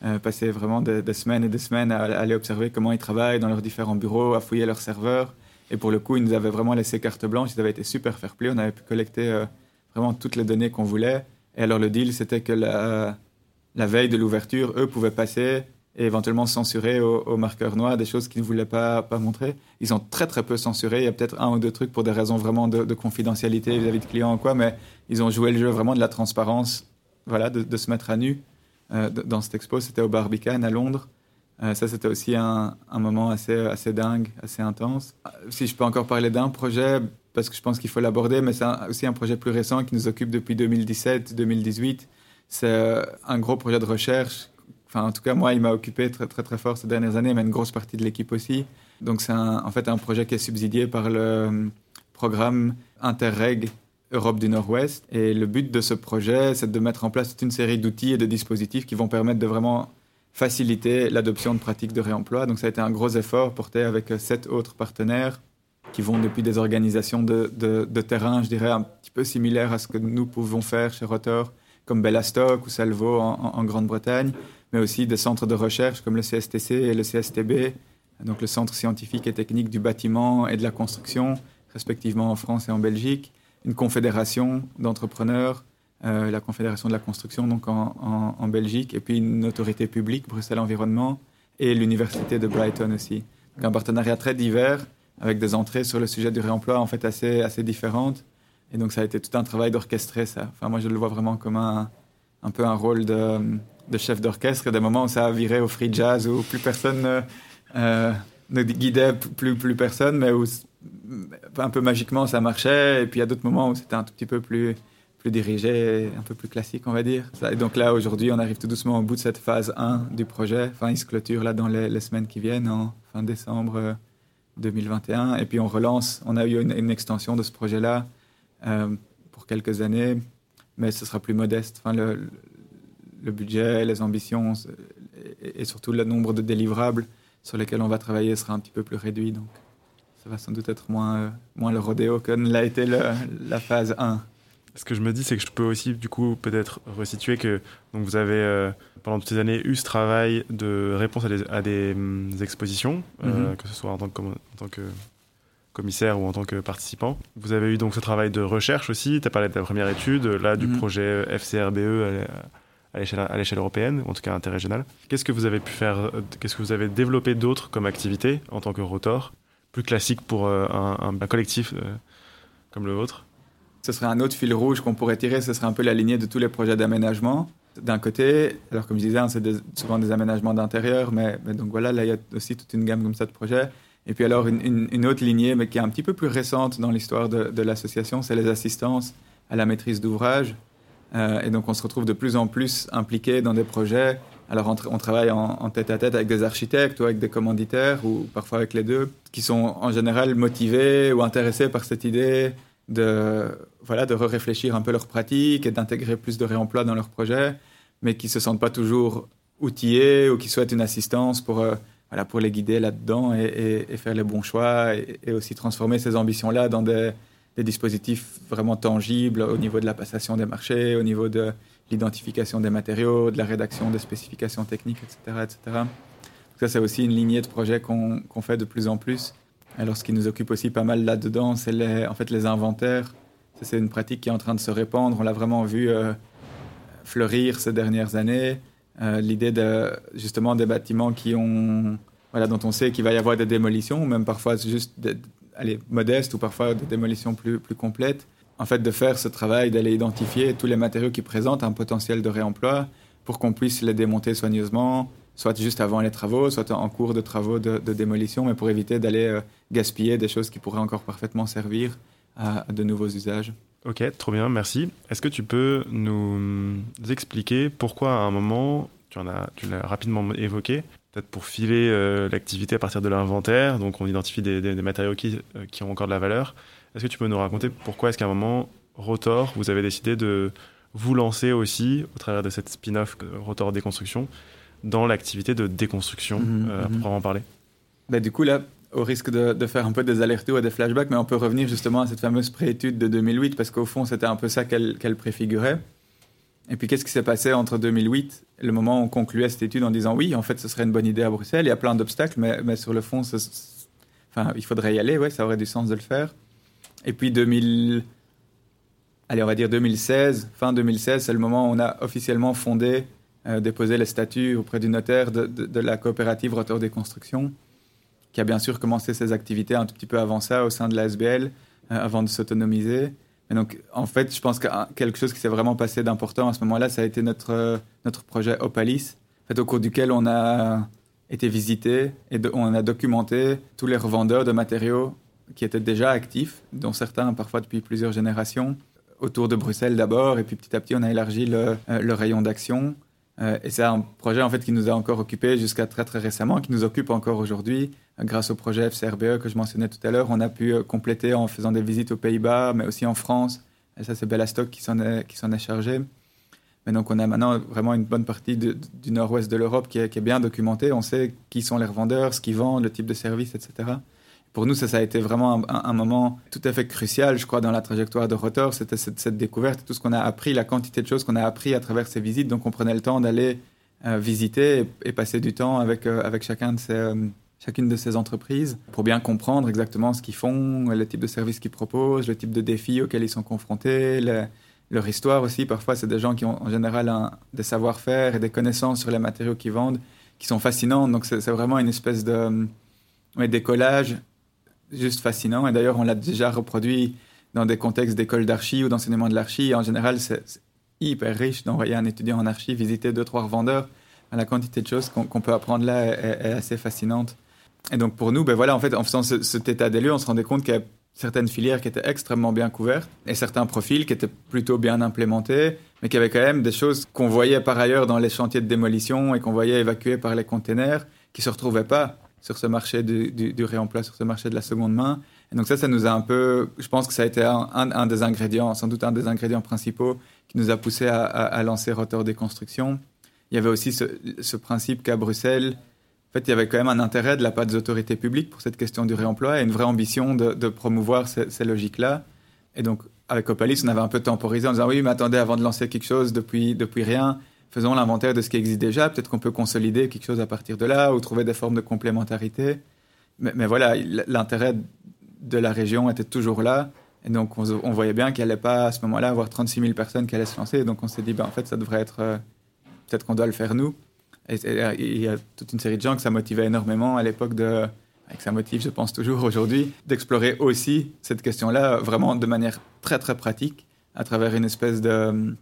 [0.04, 3.48] euh, passer vraiment des, semaines et des semaines à, aller observer comment ils travaillent dans
[3.48, 5.34] leurs différents bureaux, à fouiller leurs serveurs.
[5.70, 7.50] Et pour le coup, ils nous avaient vraiment laissé carte blanche.
[7.54, 8.50] Ils avaient été super fair play.
[8.50, 9.46] On avait pu collecter euh,
[9.94, 11.24] vraiment toutes les données qu'on voulait.
[11.56, 13.16] Et alors, le deal, c'était que la
[13.74, 15.64] veille de l'ouverture, eux pouvaient passer
[15.96, 19.56] et éventuellement censurer au, marqueur noir des choses qu'ils ne voulaient pas, montrer.
[19.80, 20.98] Ils ont très très peu censuré.
[20.98, 23.76] Il y a peut-être un ou deux trucs pour des raisons vraiment de, de confidentialité
[23.78, 24.76] vis-à-vis de clients ou quoi, mais
[25.08, 26.86] ils ont joué le jeu vraiment de la transparence,
[27.26, 28.40] voilà, de, se mettre à nu.
[28.92, 31.08] Euh, dans cette expo, c'était au Barbican à Londres.
[31.62, 35.14] Euh, ça, c'était aussi un, moment assez, assez dingue, assez intense.
[35.50, 37.00] Si je peux encore parler d'un projet,
[37.34, 39.94] parce que je pense qu'il faut l'aborder, mais c'est aussi un projet plus récent qui
[39.94, 42.06] nous occupe depuis 2017-2018.
[42.48, 44.49] C'est un gros projet de recherche
[44.90, 47.32] Enfin, en tout cas, moi, il m'a occupé très, très, très fort ces dernières années,
[47.32, 48.64] mais une grosse partie de l'équipe aussi.
[49.00, 51.68] Donc, c'est en fait un projet qui est subsidié par le euh,
[52.12, 53.70] programme Interreg
[54.10, 55.04] Europe du Nord-Ouest.
[55.12, 58.14] Et le but de ce projet, c'est de mettre en place toute une série d'outils
[58.14, 59.92] et de dispositifs qui vont permettre de vraiment
[60.32, 62.46] faciliter l'adoption de pratiques de réemploi.
[62.46, 65.40] Donc, ça a été un gros effort porté avec sept autres partenaires
[65.92, 69.86] qui vont depuis des organisations de, terrain, je dirais, un petit peu similaires à ce
[69.86, 71.52] que nous pouvons faire chez Rotor,
[71.84, 74.32] comme Bellastock ou Salvo en Grande-Bretagne,
[74.72, 77.74] mais aussi des centres de recherche comme le CSTC et le CSTB,
[78.24, 81.34] donc le Centre scientifique et technique du bâtiment et de la construction,
[81.72, 83.32] respectivement en France et en Belgique,
[83.64, 85.64] une confédération d'entrepreneurs,
[86.04, 90.58] euh, la Confédération de la construction donc en, Belgique, et puis une autorité publique, Bruxelles
[90.58, 91.20] Environnement,
[91.58, 93.22] et l'Université de Brighton aussi.
[93.56, 94.86] Donc un partenariat très divers,
[95.20, 98.24] avec des entrées sur le sujet du réemploi en fait assez, assez différentes.
[98.72, 100.50] Et donc ça a été tout un travail d'orchestrer ça.
[100.52, 101.90] Enfin, moi je le vois vraiment comme un,
[102.42, 103.38] un peu un rôle de
[103.90, 107.04] de chef d'orchestre, des moments où ça a viré au free jazz, où plus personne
[107.04, 107.20] euh,
[107.76, 108.12] euh,
[108.50, 110.44] ne guidait plus, plus personne, mais où
[111.58, 113.02] un peu magiquement ça marchait.
[113.02, 114.76] Et puis il y a d'autres moments où c'était un tout petit peu plus,
[115.18, 117.30] plus dirigé, un peu plus classique, on va dire.
[117.50, 120.24] Et donc là, aujourd'hui, on arrive tout doucement au bout de cette phase 1 du
[120.24, 120.70] projet.
[120.72, 123.96] Enfin, il se clôture là dans les, semaines qui viennent, en fin décembre
[124.56, 125.36] 2021.
[125.36, 128.06] Et puis on relance, on a eu une, extension de ce projet-là
[128.66, 128.94] euh,
[129.32, 130.18] pour quelques années,
[130.76, 131.82] mais ce sera plus modeste.
[133.22, 134.52] Le budget, les ambitions
[135.42, 137.06] et, surtout le nombre de délivrables
[137.42, 139.32] sur lesquels on va travailler sera un petit peu plus réduit.
[139.32, 139.48] Donc,
[140.22, 142.98] ça va sans doute être moins, euh, moins le rodéo que l'a été le,
[143.48, 144.22] la phase 1.
[144.74, 147.60] Ce que je me dis, c'est que je peux aussi, du coup, peut-être resituer que
[147.92, 148.70] donc vous avez, euh,
[149.02, 151.96] pendant toutes ces années, eu ce travail de réponse à des, à des
[152.42, 153.34] expositions, mm -hmm.
[153.34, 154.82] euh, que ce soit en tant, que, en tant que
[155.72, 157.18] commissaire ou en tant que participant.
[157.36, 159.20] Vous avez eu donc ce travail de recherche aussi.
[159.20, 160.78] Tu as parlé de ta première étude, là, du -hmm.
[160.78, 162.26] projet FCRBE
[162.94, 164.84] à l'échelle européenne, en tout cas interrégionale.
[165.08, 168.40] Qu'est-ce que vous avez pu faire, euh, qu'est-ce que vous avez développé d'autre comme activité
[168.50, 169.32] en tant que rotor,
[169.72, 171.94] plus classique pour euh, un, collectif euh,
[172.72, 173.26] comme le vôtre?
[173.82, 176.18] Ce serait un autre fil rouge qu'on pourrait tirer, ce serait un peu la lignée
[176.18, 177.50] de tous les projets d'aménagement.
[177.80, 179.42] D'un côté, alors comme je disais, hein, c'est
[179.78, 183.02] souvent des aménagements d'intérieur, mais, donc voilà, là il y a aussi toute une gamme
[183.02, 183.70] comme ça de projets.
[184.06, 186.90] Et puis alors une, autre lignée, mais qui est un petit peu plus récente dans
[186.90, 189.14] l'histoire de l'association, c'est les assistances
[189.50, 190.56] à la maîtrise d'ouvrage.
[191.14, 194.20] Euh, et donc, on se retrouve de plus en plus impliqué dans des projets.
[194.48, 198.26] Alors, on, travaille en, tête à tête avec des architectes ou avec des commanditaires, ou
[198.34, 202.52] parfois avec les deux, qui sont en général motivés ou intéressés par cette idée
[202.88, 203.46] de,
[203.84, 207.54] voilà, de réfléchir un peu leurs pratiques et d'intégrer plus de réemploi dans leurs projets,
[208.02, 209.28] mais qui ne se sentent pas toujours
[209.60, 211.76] outillés ou qui souhaitent une assistance pour, euh,
[212.10, 216.68] voilà, pour les guider là-dedans et, faire les bons choix et aussi transformer ces ambitions-là
[216.68, 217.12] dans des,
[217.56, 221.52] des dispositifs vraiment tangibles au niveau de la passation des marchés, au niveau de
[221.90, 225.38] l'identification des matériaux, de la rédaction des spécifications techniques, etc.
[225.42, 225.84] etc.
[226.58, 229.34] Ça, c'est aussi une lignée de projets qu'on qu fait de plus en plus.
[229.78, 233.14] Alors, ce qui nous occupe aussi pas mal là-dedans, c'est les, en fait, les inventaires.
[233.62, 235.16] C'est une pratique qui est en train de se répandre.
[235.18, 236.12] On l'a vraiment vu euh,
[237.04, 238.60] fleurir ces dernières années.
[239.00, 241.98] Euh, L'idée de justement des bâtiments qui ont,
[242.32, 245.16] voilà, dont on sait qu'il va y avoir des démolitions, ou même parfois juste des,
[245.56, 248.26] allez, modeste ou parfois des démolitions plus, plus complètes.
[248.58, 252.20] En fait, de faire ce travail, d'aller identifier tous les matériaux qui présentent un potentiel
[252.20, 252.88] de réemploi
[253.24, 257.20] pour qu'on puisse les démonter soigneusement, soit juste avant les travaux, soit en cours de
[257.20, 259.40] travaux de, démolition, mais pour éviter d'aller euh,
[259.72, 261.98] gaspiller des choses qui pourraient encore parfaitement servir
[262.36, 263.54] à, à de nouveaux usages.
[263.86, 264.90] Ok, trop bien, merci.
[265.08, 266.76] Est-ce que tu peux nous
[267.08, 270.82] expliquer pourquoi à un moment, tu l'as rapidement évoqué,
[271.12, 273.78] peut-être pour filer euh, l'activité à partir de l'inventaire.
[273.78, 276.54] Donc on identifie des, des, des matériaux qui, euh, qui, ont encore de la valeur.
[276.94, 280.16] Est-ce que tu peux nous raconter pourquoi est-ce qu'à un moment, Rotor, vous avez décidé
[280.16, 280.52] de
[280.94, 284.28] vous lancer aussi, au travers de cette spin-off euh, Rotor Déconstruction,
[284.82, 286.92] dans l'activité de déconstruction, mmh, euh, à mmh.
[286.92, 287.42] proprement parler?
[288.08, 290.70] Bah, Du coup, là, au risque de, de, faire un peu des allers-retours et des
[290.70, 294.04] flashbacks, mais on peut revenir justement à cette fameuse préétude de 2008, parce qu'au fond,
[294.04, 295.80] c'était un peu ça qu'elle qu préfigurait.
[296.68, 299.62] Et puis, qu'est-ce qui s'est passé entre 2008 et le moment où on concluait cette
[299.62, 301.72] étude en disant oui, en fait, ce serait une bonne idée à Bruxelles, il y
[301.72, 303.22] a plein d'obstacles, mais, sur le fond,
[304.30, 306.34] enfin, il faudrait y aller, ouais, ça aurait du sens de le faire.
[307.06, 308.04] Et puis 2000,
[309.28, 313.04] allez, on va dire 2016, fin 2016, c'est le moment où on a officiellement fondé,
[313.46, 317.50] euh, déposé les statuts auprès du notaire de, de, la coopérative Rotor des Constructions,
[318.32, 320.88] qui a bien sûr commencé ses activités un tout petit peu avant ça au sein
[320.88, 321.48] de la SBL, euh,
[321.88, 323.14] avant de s'autonomiser.
[323.50, 326.52] Et donc, en fait, je pense que quelque chose qui s'est vraiment passé d'important à
[326.52, 329.16] ce moment-là, ça a été notre, euh, notre projet Opalis,
[329.48, 330.88] fait, au cours duquel on a
[331.28, 335.14] été visité et on a documenté tous les revendeurs de matériaux
[335.54, 338.76] qui étaient déjà actifs, dont certains parfois depuis plusieurs générations,
[339.18, 342.14] autour de Bruxelles d'abord, et puis petit à petit on a élargi le, euh, le
[342.14, 342.94] rayon d'action.
[343.40, 346.18] Euh, et c'est un projet en fait qui nous a encore occupé jusqu'à très très
[346.18, 347.90] récemment, qui nous occupe encore aujourd'hui.
[348.24, 351.34] Grâce au projet FCRBE que je mentionnais tout à l'heure, on a pu euh, compléter
[351.34, 353.64] en faisant des visites aux Pays-Bas, mais aussi en France.
[353.98, 356.00] Et ça c'est Bellastock qui s'en est, est chargé.
[356.86, 358.76] Mais donc on a maintenant vraiment une bonne partie du
[359.10, 360.92] nord-ouest de l'Europe qui, est, bien documentée.
[360.92, 363.96] On sait qui sont les revendeurs, ce qu'ils vendent, le type de service, etc
[364.52, 367.70] pour nous, ça, a été vraiment un, moment tout à fait crucial, je crois, dans
[367.70, 368.74] la trajectoire de Rotor.
[368.74, 371.72] C'était cette, découverte, tout ce qu'on a appris, la quantité de choses qu'on a appris
[371.74, 372.48] à travers ces visites.
[372.48, 373.60] Donc, on prenait le temps d'aller
[374.06, 377.12] euh, visiter et, passer du temps avec, euh, avec chacun de ces,
[377.64, 381.60] chacune de ces entreprises pour bien comprendre exactement ce qu'ils font, le type de services
[381.60, 384.20] qu'ils proposent, le type de défis auxquels ils sont confrontés,
[384.90, 385.66] leur histoire aussi.
[385.66, 387.12] Parfois, c'est des gens qui ont en général
[387.52, 390.00] des savoir-faire et des connaissances sur les matériaux qu'ils vendent
[390.38, 391.06] qui sont fascinants.
[391.06, 392.66] Donc, c'est vraiment une espèce de
[393.36, 394.16] décollage
[394.90, 395.66] juste fascinant.
[395.68, 397.14] Et d'ailleurs, on l'a déjà reproduit
[397.54, 399.74] dans des contextes d'école d'archi ou d'enseignement de l'archi.
[399.74, 400.60] En général, c'est
[401.00, 403.88] hyper riche d'envoyer un étudiant en archi visiter deux, trois revendeurs.
[404.32, 407.36] La quantité de choses qu'on peut apprendre là est, assez fascinante.
[407.92, 410.44] Et donc, pour nous, ben voilà, en faisant cet état des lieux, on se rendait
[410.44, 410.82] compte qu'il y a
[411.14, 415.76] certaines filières qui étaient extrêmement bien couvertes et certains profils qui étaient plutôt bien implémentés,
[416.02, 418.66] mais qui avaient quand même des choses qu'on voyait par ailleurs dans les chantiers de
[418.66, 423.02] démolition et qu'on voyait évacuer par les containers qui se retrouvaient pas sur ce marché
[423.02, 425.20] du, du, réemploi, sur ce marché de la seconde main.
[425.52, 428.06] Et donc ça, ça nous a un peu, je pense que ça a été un,
[428.06, 432.24] des ingrédients, sans doute un des ingrédients principaux qui nous a poussé à, lancer Rotor
[432.24, 432.98] des constructions.
[433.50, 435.76] Il y avait aussi ce, principe qu'à Bruxelles,
[436.30, 438.50] en fait, il y avait quand même un intérêt de la part des autorités publiques
[438.50, 442.22] pour cette question du réemploi et une vraie ambition de, promouvoir ces, logiques-là.
[442.76, 445.56] Et donc, avec Opalis, on avait un peu temporisé en disant oui, mais attendez, avant
[445.56, 447.40] de lancer quelque chose depuis, depuis rien,
[447.72, 449.10] faisons l'inventaire de ce qui existe déjà.
[449.10, 451.80] Peut-être qu'on peut consolider quelque chose à partir de là ou trouver des formes de
[451.80, 452.78] complémentarité.
[453.40, 453.96] Mais, voilà,
[454.28, 454.76] l'intérêt
[455.40, 456.92] de la région était toujours là.
[457.24, 460.28] Et donc, on, voyait bien qu'elle n'allait pas, à ce moment-là, avoir 36 000 personnes
[460.28, 460.84] qui allaient se lancer.
[460.84, 462.20] donc, on s'est dit, ben, en fait, ça devrait être.
[462.20, 462.38] Euh,
[463.08, 463.96] peut-être qu'on doit le faire nous.
[464.48, 464.56] Et
[464.98, 467.86] il y a toute une série de gens que ça motivait énormément à l'époque de.
[468.28, 473.18] Avec ça motive, je pense toujours aujourd'hui, d'explorer aussi cette question-là vraiment de manière très,
[473.18, 475.56] très pratique, à travers une espèce de,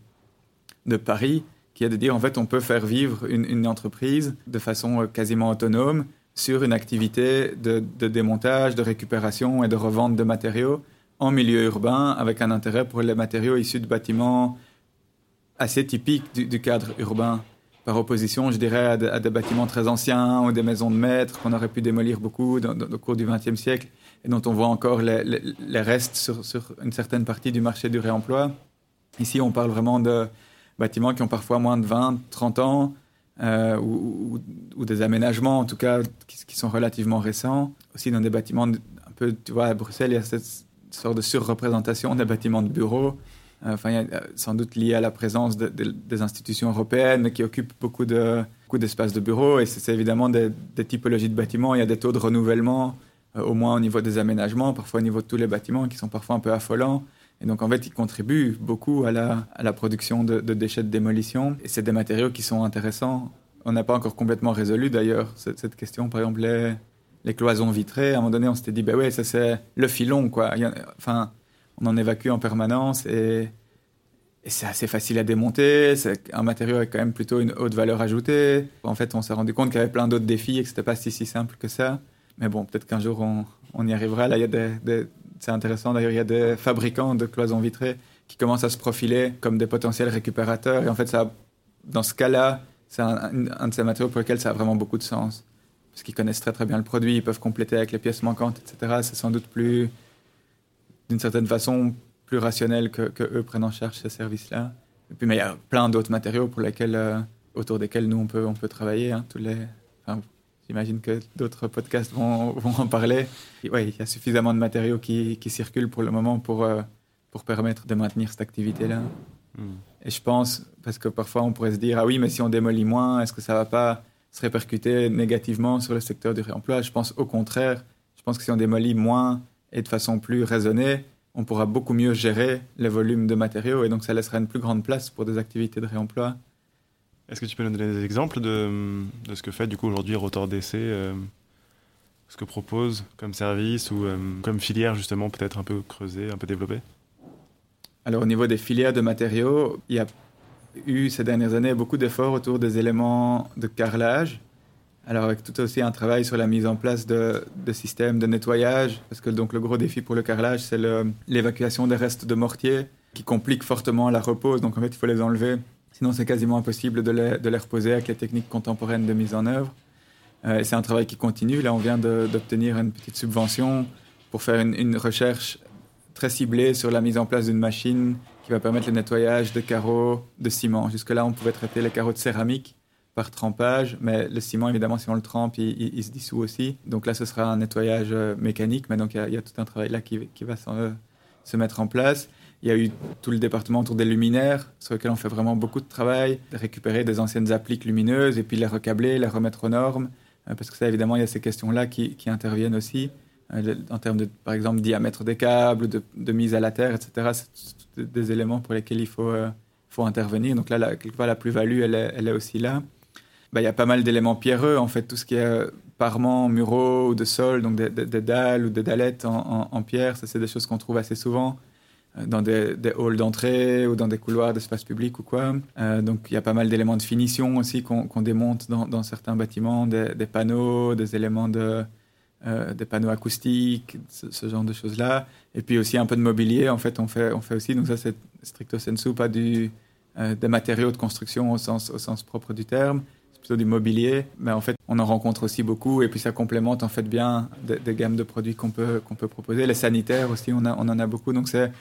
[0.84, 1.44] de pari
[1.78, 5.06] qui est de dire en fait on peut faire vivre une, entreprise de façon euh,
[5.06, 10.82] quasiment autonome sur une activité de, démontage, de récupération et de revente de matériaux
[11.20, 14.58] en milieu urbain avec un intérêt pour les matériaux issus de bâtiments
[15.56, 17.44] assez typiques du, cadre urbain.
[17.88, 21.54] Par opposition, je dirais, à, des bâtiments très anciens ou des maisons de maîtres qu'on
[21.54, 23.88] aurait pu démolir beaucoup dans, au cours du XXe siècle
[24.26, 28.52] et dont on voit encore les, restes sur, une certaine partie du marché du réemploi.
[29.20, 30.28] Ici, on parle vraiment de,
[30.78, 32.94] bâtiments qui ont parfois moins de 20, 30 ans,
[33.42, 34.38] euh, ou,
[34.84, 37.72] des aménagements en tout cas qui, sont relativement récents.
[37.94, 40.44] Aussi dans des bâtiments un peu, tu vois, à Bruxelles, il y a cette
[40.90, 43.16] sorte de surreprésentation des bâtiments de bureaux.
[43.66, 48.04] Euh, enfin, euh, sans doute lié à la présence des institutions européennes qui occupent beaucoup
[48.04, 49.60] de beaucoup d'espaces de bureaux.
[49.60, 50.50] Et c'est évidemment des,
[50.86, 51.74] typologies de bâtiments.
[51.74, 52.96] Il y a des taux de renouvellement,
[53.34, 56.08] au moins au niveau des aménagements, parfois au niveau de tous les bâtiments, qui sont
[56.08, 57.02] parfois un peu affolants.
[57.40, 61.56] Et donc, en fait, ils contribuent beaucoup à la, production de, déchets de démolition.
[61.64, 63.32] Et c'est des matériaux qui sont intéressants.
[63.64, 66.08] On n'a pas encore complètement résolu, d'ailleurs, cette, question.
[66.08, 66.40] Par exemple,
[67.24, 69.88] les, cloisons vitrées, à un moment donné, on s'était dit, ben ouais, ça c'est le
[69.88, 70.54] filon, quoi.
[71.80, 73.50] On en évacue en permanence et,
[74.46, 75.94] c'est assez facile à démonter.
[75.94, 78.66] C'est un matériau avec quand même plutôt une haute valeur ajoutée.
[78.82, 80.82] En fait, on s'est rendu compte qu'il y avait plein d'autres défis et que c'était
[80.82, 82.00] pas si, si simple que ça.
[82.38, 83.20] Mais bon, peut-être qu'un jour
[83.74, 84.26] on, y arrivera.
[84.26, 85.06] Là, il y a des,
[85.38, 85.92] c'est intéressant.
[85.92, 87.96] D'ailleurs, il y a des fabricants de cloisons vitrées
[88.26, 90.82] qui commencent à se profiler comme des potentiels récupérateurs.
[90.84, 91.30] Et en fait, ça,
[91.84, 95.02] dans ce cas-là, c'est un, de ces matériaux pour lesquels ça a vraiment beaucoup de
[95.02, 95.44] sens.
[95.92, 98.58] Parce qu'ils connaissent très très bien le produit, ils peuvent compléter avec les pièces manquantes,
[98.58, 99.00] etc.
[99.02, 99.90] C'est sans doute plus,
[101.08, 101.94] d'une certaine façon,
[102.26, 104.72] plus rationnel que, que, eux prennent en charge ces services-là.
[105.10, 107.20] Et puis, mais il y a plein d'autres matériaux pour lesquels, euh,
[107.54, 109.12] autour desquels nous on peut, on peut travailler.
[109.12, 109.56] Hein, tous les,
[110.68, 113.26] J'imagine que d'autres podcasts vont, vont, en parler.
[113.72, 116.82] Oui, il y a suffisamment de matériaux qui, qui circulent pour le moment pour, euh,
[117.30, 119.00] pour permettre de maintenir cette activité-là.
[119.56, 119.76] Hmm.
[120.04, 122.50] Et je pense, parce que parfois on pourrait se dire, ah oui, mais si on
[122.50, 126.82] démolit moins, est-ce que ça va pas se répercuter négativement sur le secteur du réemploi?
[126.82, 127.82] Je pense au contraire.
[128.16, 129.40] Je pense que si on démolit moins
[129.72, 131.04] et de façon plus raisonnée,
[131.34, 134.60] on pourra beaucoup mieux gérer les volumes de matériaux et donc ça laissera une plus
[134.60, 136.36] grande place pour des activités de réemploi.
[137.28, 139.86] Est-ce que tu peux nous donner des exemples de, de ce que fait du coup
[139.86, 141.14] aujourd'hui Rotor DC euh,
[142.28, 146.38] Ce que propose comme service ou euh, comme filière justement peut-être un peu creusée, un
[146.38, 146.80] peu développée?
[148.04, 150.06] Alors au niveau des filières de matériaux, il y a
[150.86, 154.40] eu ces dernières années beaucoup d'efforts autour des éléments de carrelage.
[155.08, 157.42] Alors avec tout aussi un travail sur la mise en place de,
[157.72, 160.78] systèmes de nettoyage, parce que donc le gros défi pour le carrelage, c'est
[161.26, 164.60] l'évacuation des restes de mortier qui complique fortement la repose.
[164.60, 165.56] Donc en fait, il faut les enlever
[165.92, 169.74] Sinon, c'est quasiment impossible de les, reposer avec les techniques contemporaines de mise en œuvre.
[170.44, 171.62] Euh, c'est un travail qui continue.
[171.62, 173.86] Là, on vient d'obtenir une petite subvention
[174.30, 175.58] pour faire une, une, recherche
[176.14, 179.60] très ciblée sur la mise en place d'une machine qui va permettre le nettoyage de
[179.60, 180.88] carreaux de ciment.
[180.90, 182.77] Jusque-là, on pouvait traiter les carreaux de céramique
[183.18, 186.76] par trempage, mais le ciment, évidemment, si on le trempe, il, se dissout aussi.
[186.86, 189.64] Donc là, ce sera un nettoyage euh, mécanique, mais donc il y, a tout un
[189.64, 192.28] travail là qui, va se mettre en place.
[192.62, 195.56] Il y a eu tout le département autour des luminaires, sur lequel on fait vraiment
[195.56, 199.68] beaucoup de travail, récupérer des anciennes appliques lumineuses et puis les recabler, les remettre aux
[199.68, 200.10] normes.
[200.48, 203.10] Euh, parce que ça, évidemment, il y a ces questions-là qui, qui, interviennent aussi,
[203.52, 207.30] euh, en termes de, par exemple, diamètre des câbles, de, mise à la terre, etc.
[207.96, 209.50] C'est des éléments pour lesquels il faut, euh,
[210.06, 210.54] intervenir.
[210.54, 212.82] Donc là, la, quelque part, la plus-value, elle, est aussi là.
[213.52, 215.62] Bah, y a pas mal d'éléments pierreux, en fait, tout ce qui est
[215.96, 220.38] parements, muraux ou de sol, donc des, dalles ou des dallettes en, pierre, ça, c'est
[220.38, 221.58] des choses qu'on trouve assez souvent
[222.26, 225.54] dans des, halls d'entrée ou dans des couloirs d'espace public ou quoi.
[225.78, 229.02] Euh, donc il y a pas mal d'éléments de finition aussi qu'on qu démonte dans,
[229.02, 231.84] certains bâtiments, des, panneaux, des éléments de
[232.46, 235.26] euh, des panneaux acoustiques, ce, genre de choses-là.
[235.54, 237.74] Et puis aussi un peu de mobilier, en fait, on fait, on fait aussi.
[237.74, 239.72] Donc ça, c'est stricto sensu, pas du,
[240.18, 243.02] euh, des matériaux de construction au sens, au sens propre du terme.
[243.40, 244.26] Plutôt du mobilier.
[244.38, 246.02] Mais en fait, on en rencontre aussi beaucoup.
[246.02, 249.28] Et puis ça complémente en fait bien des, gammes de produits qu'on peut, qu'on peut
[249.28, 249.66] proposer.
[249.66, 251.32] Les sanitaires aussi, on, en a beaucoup.
[251.32, 251.72] Donc c'est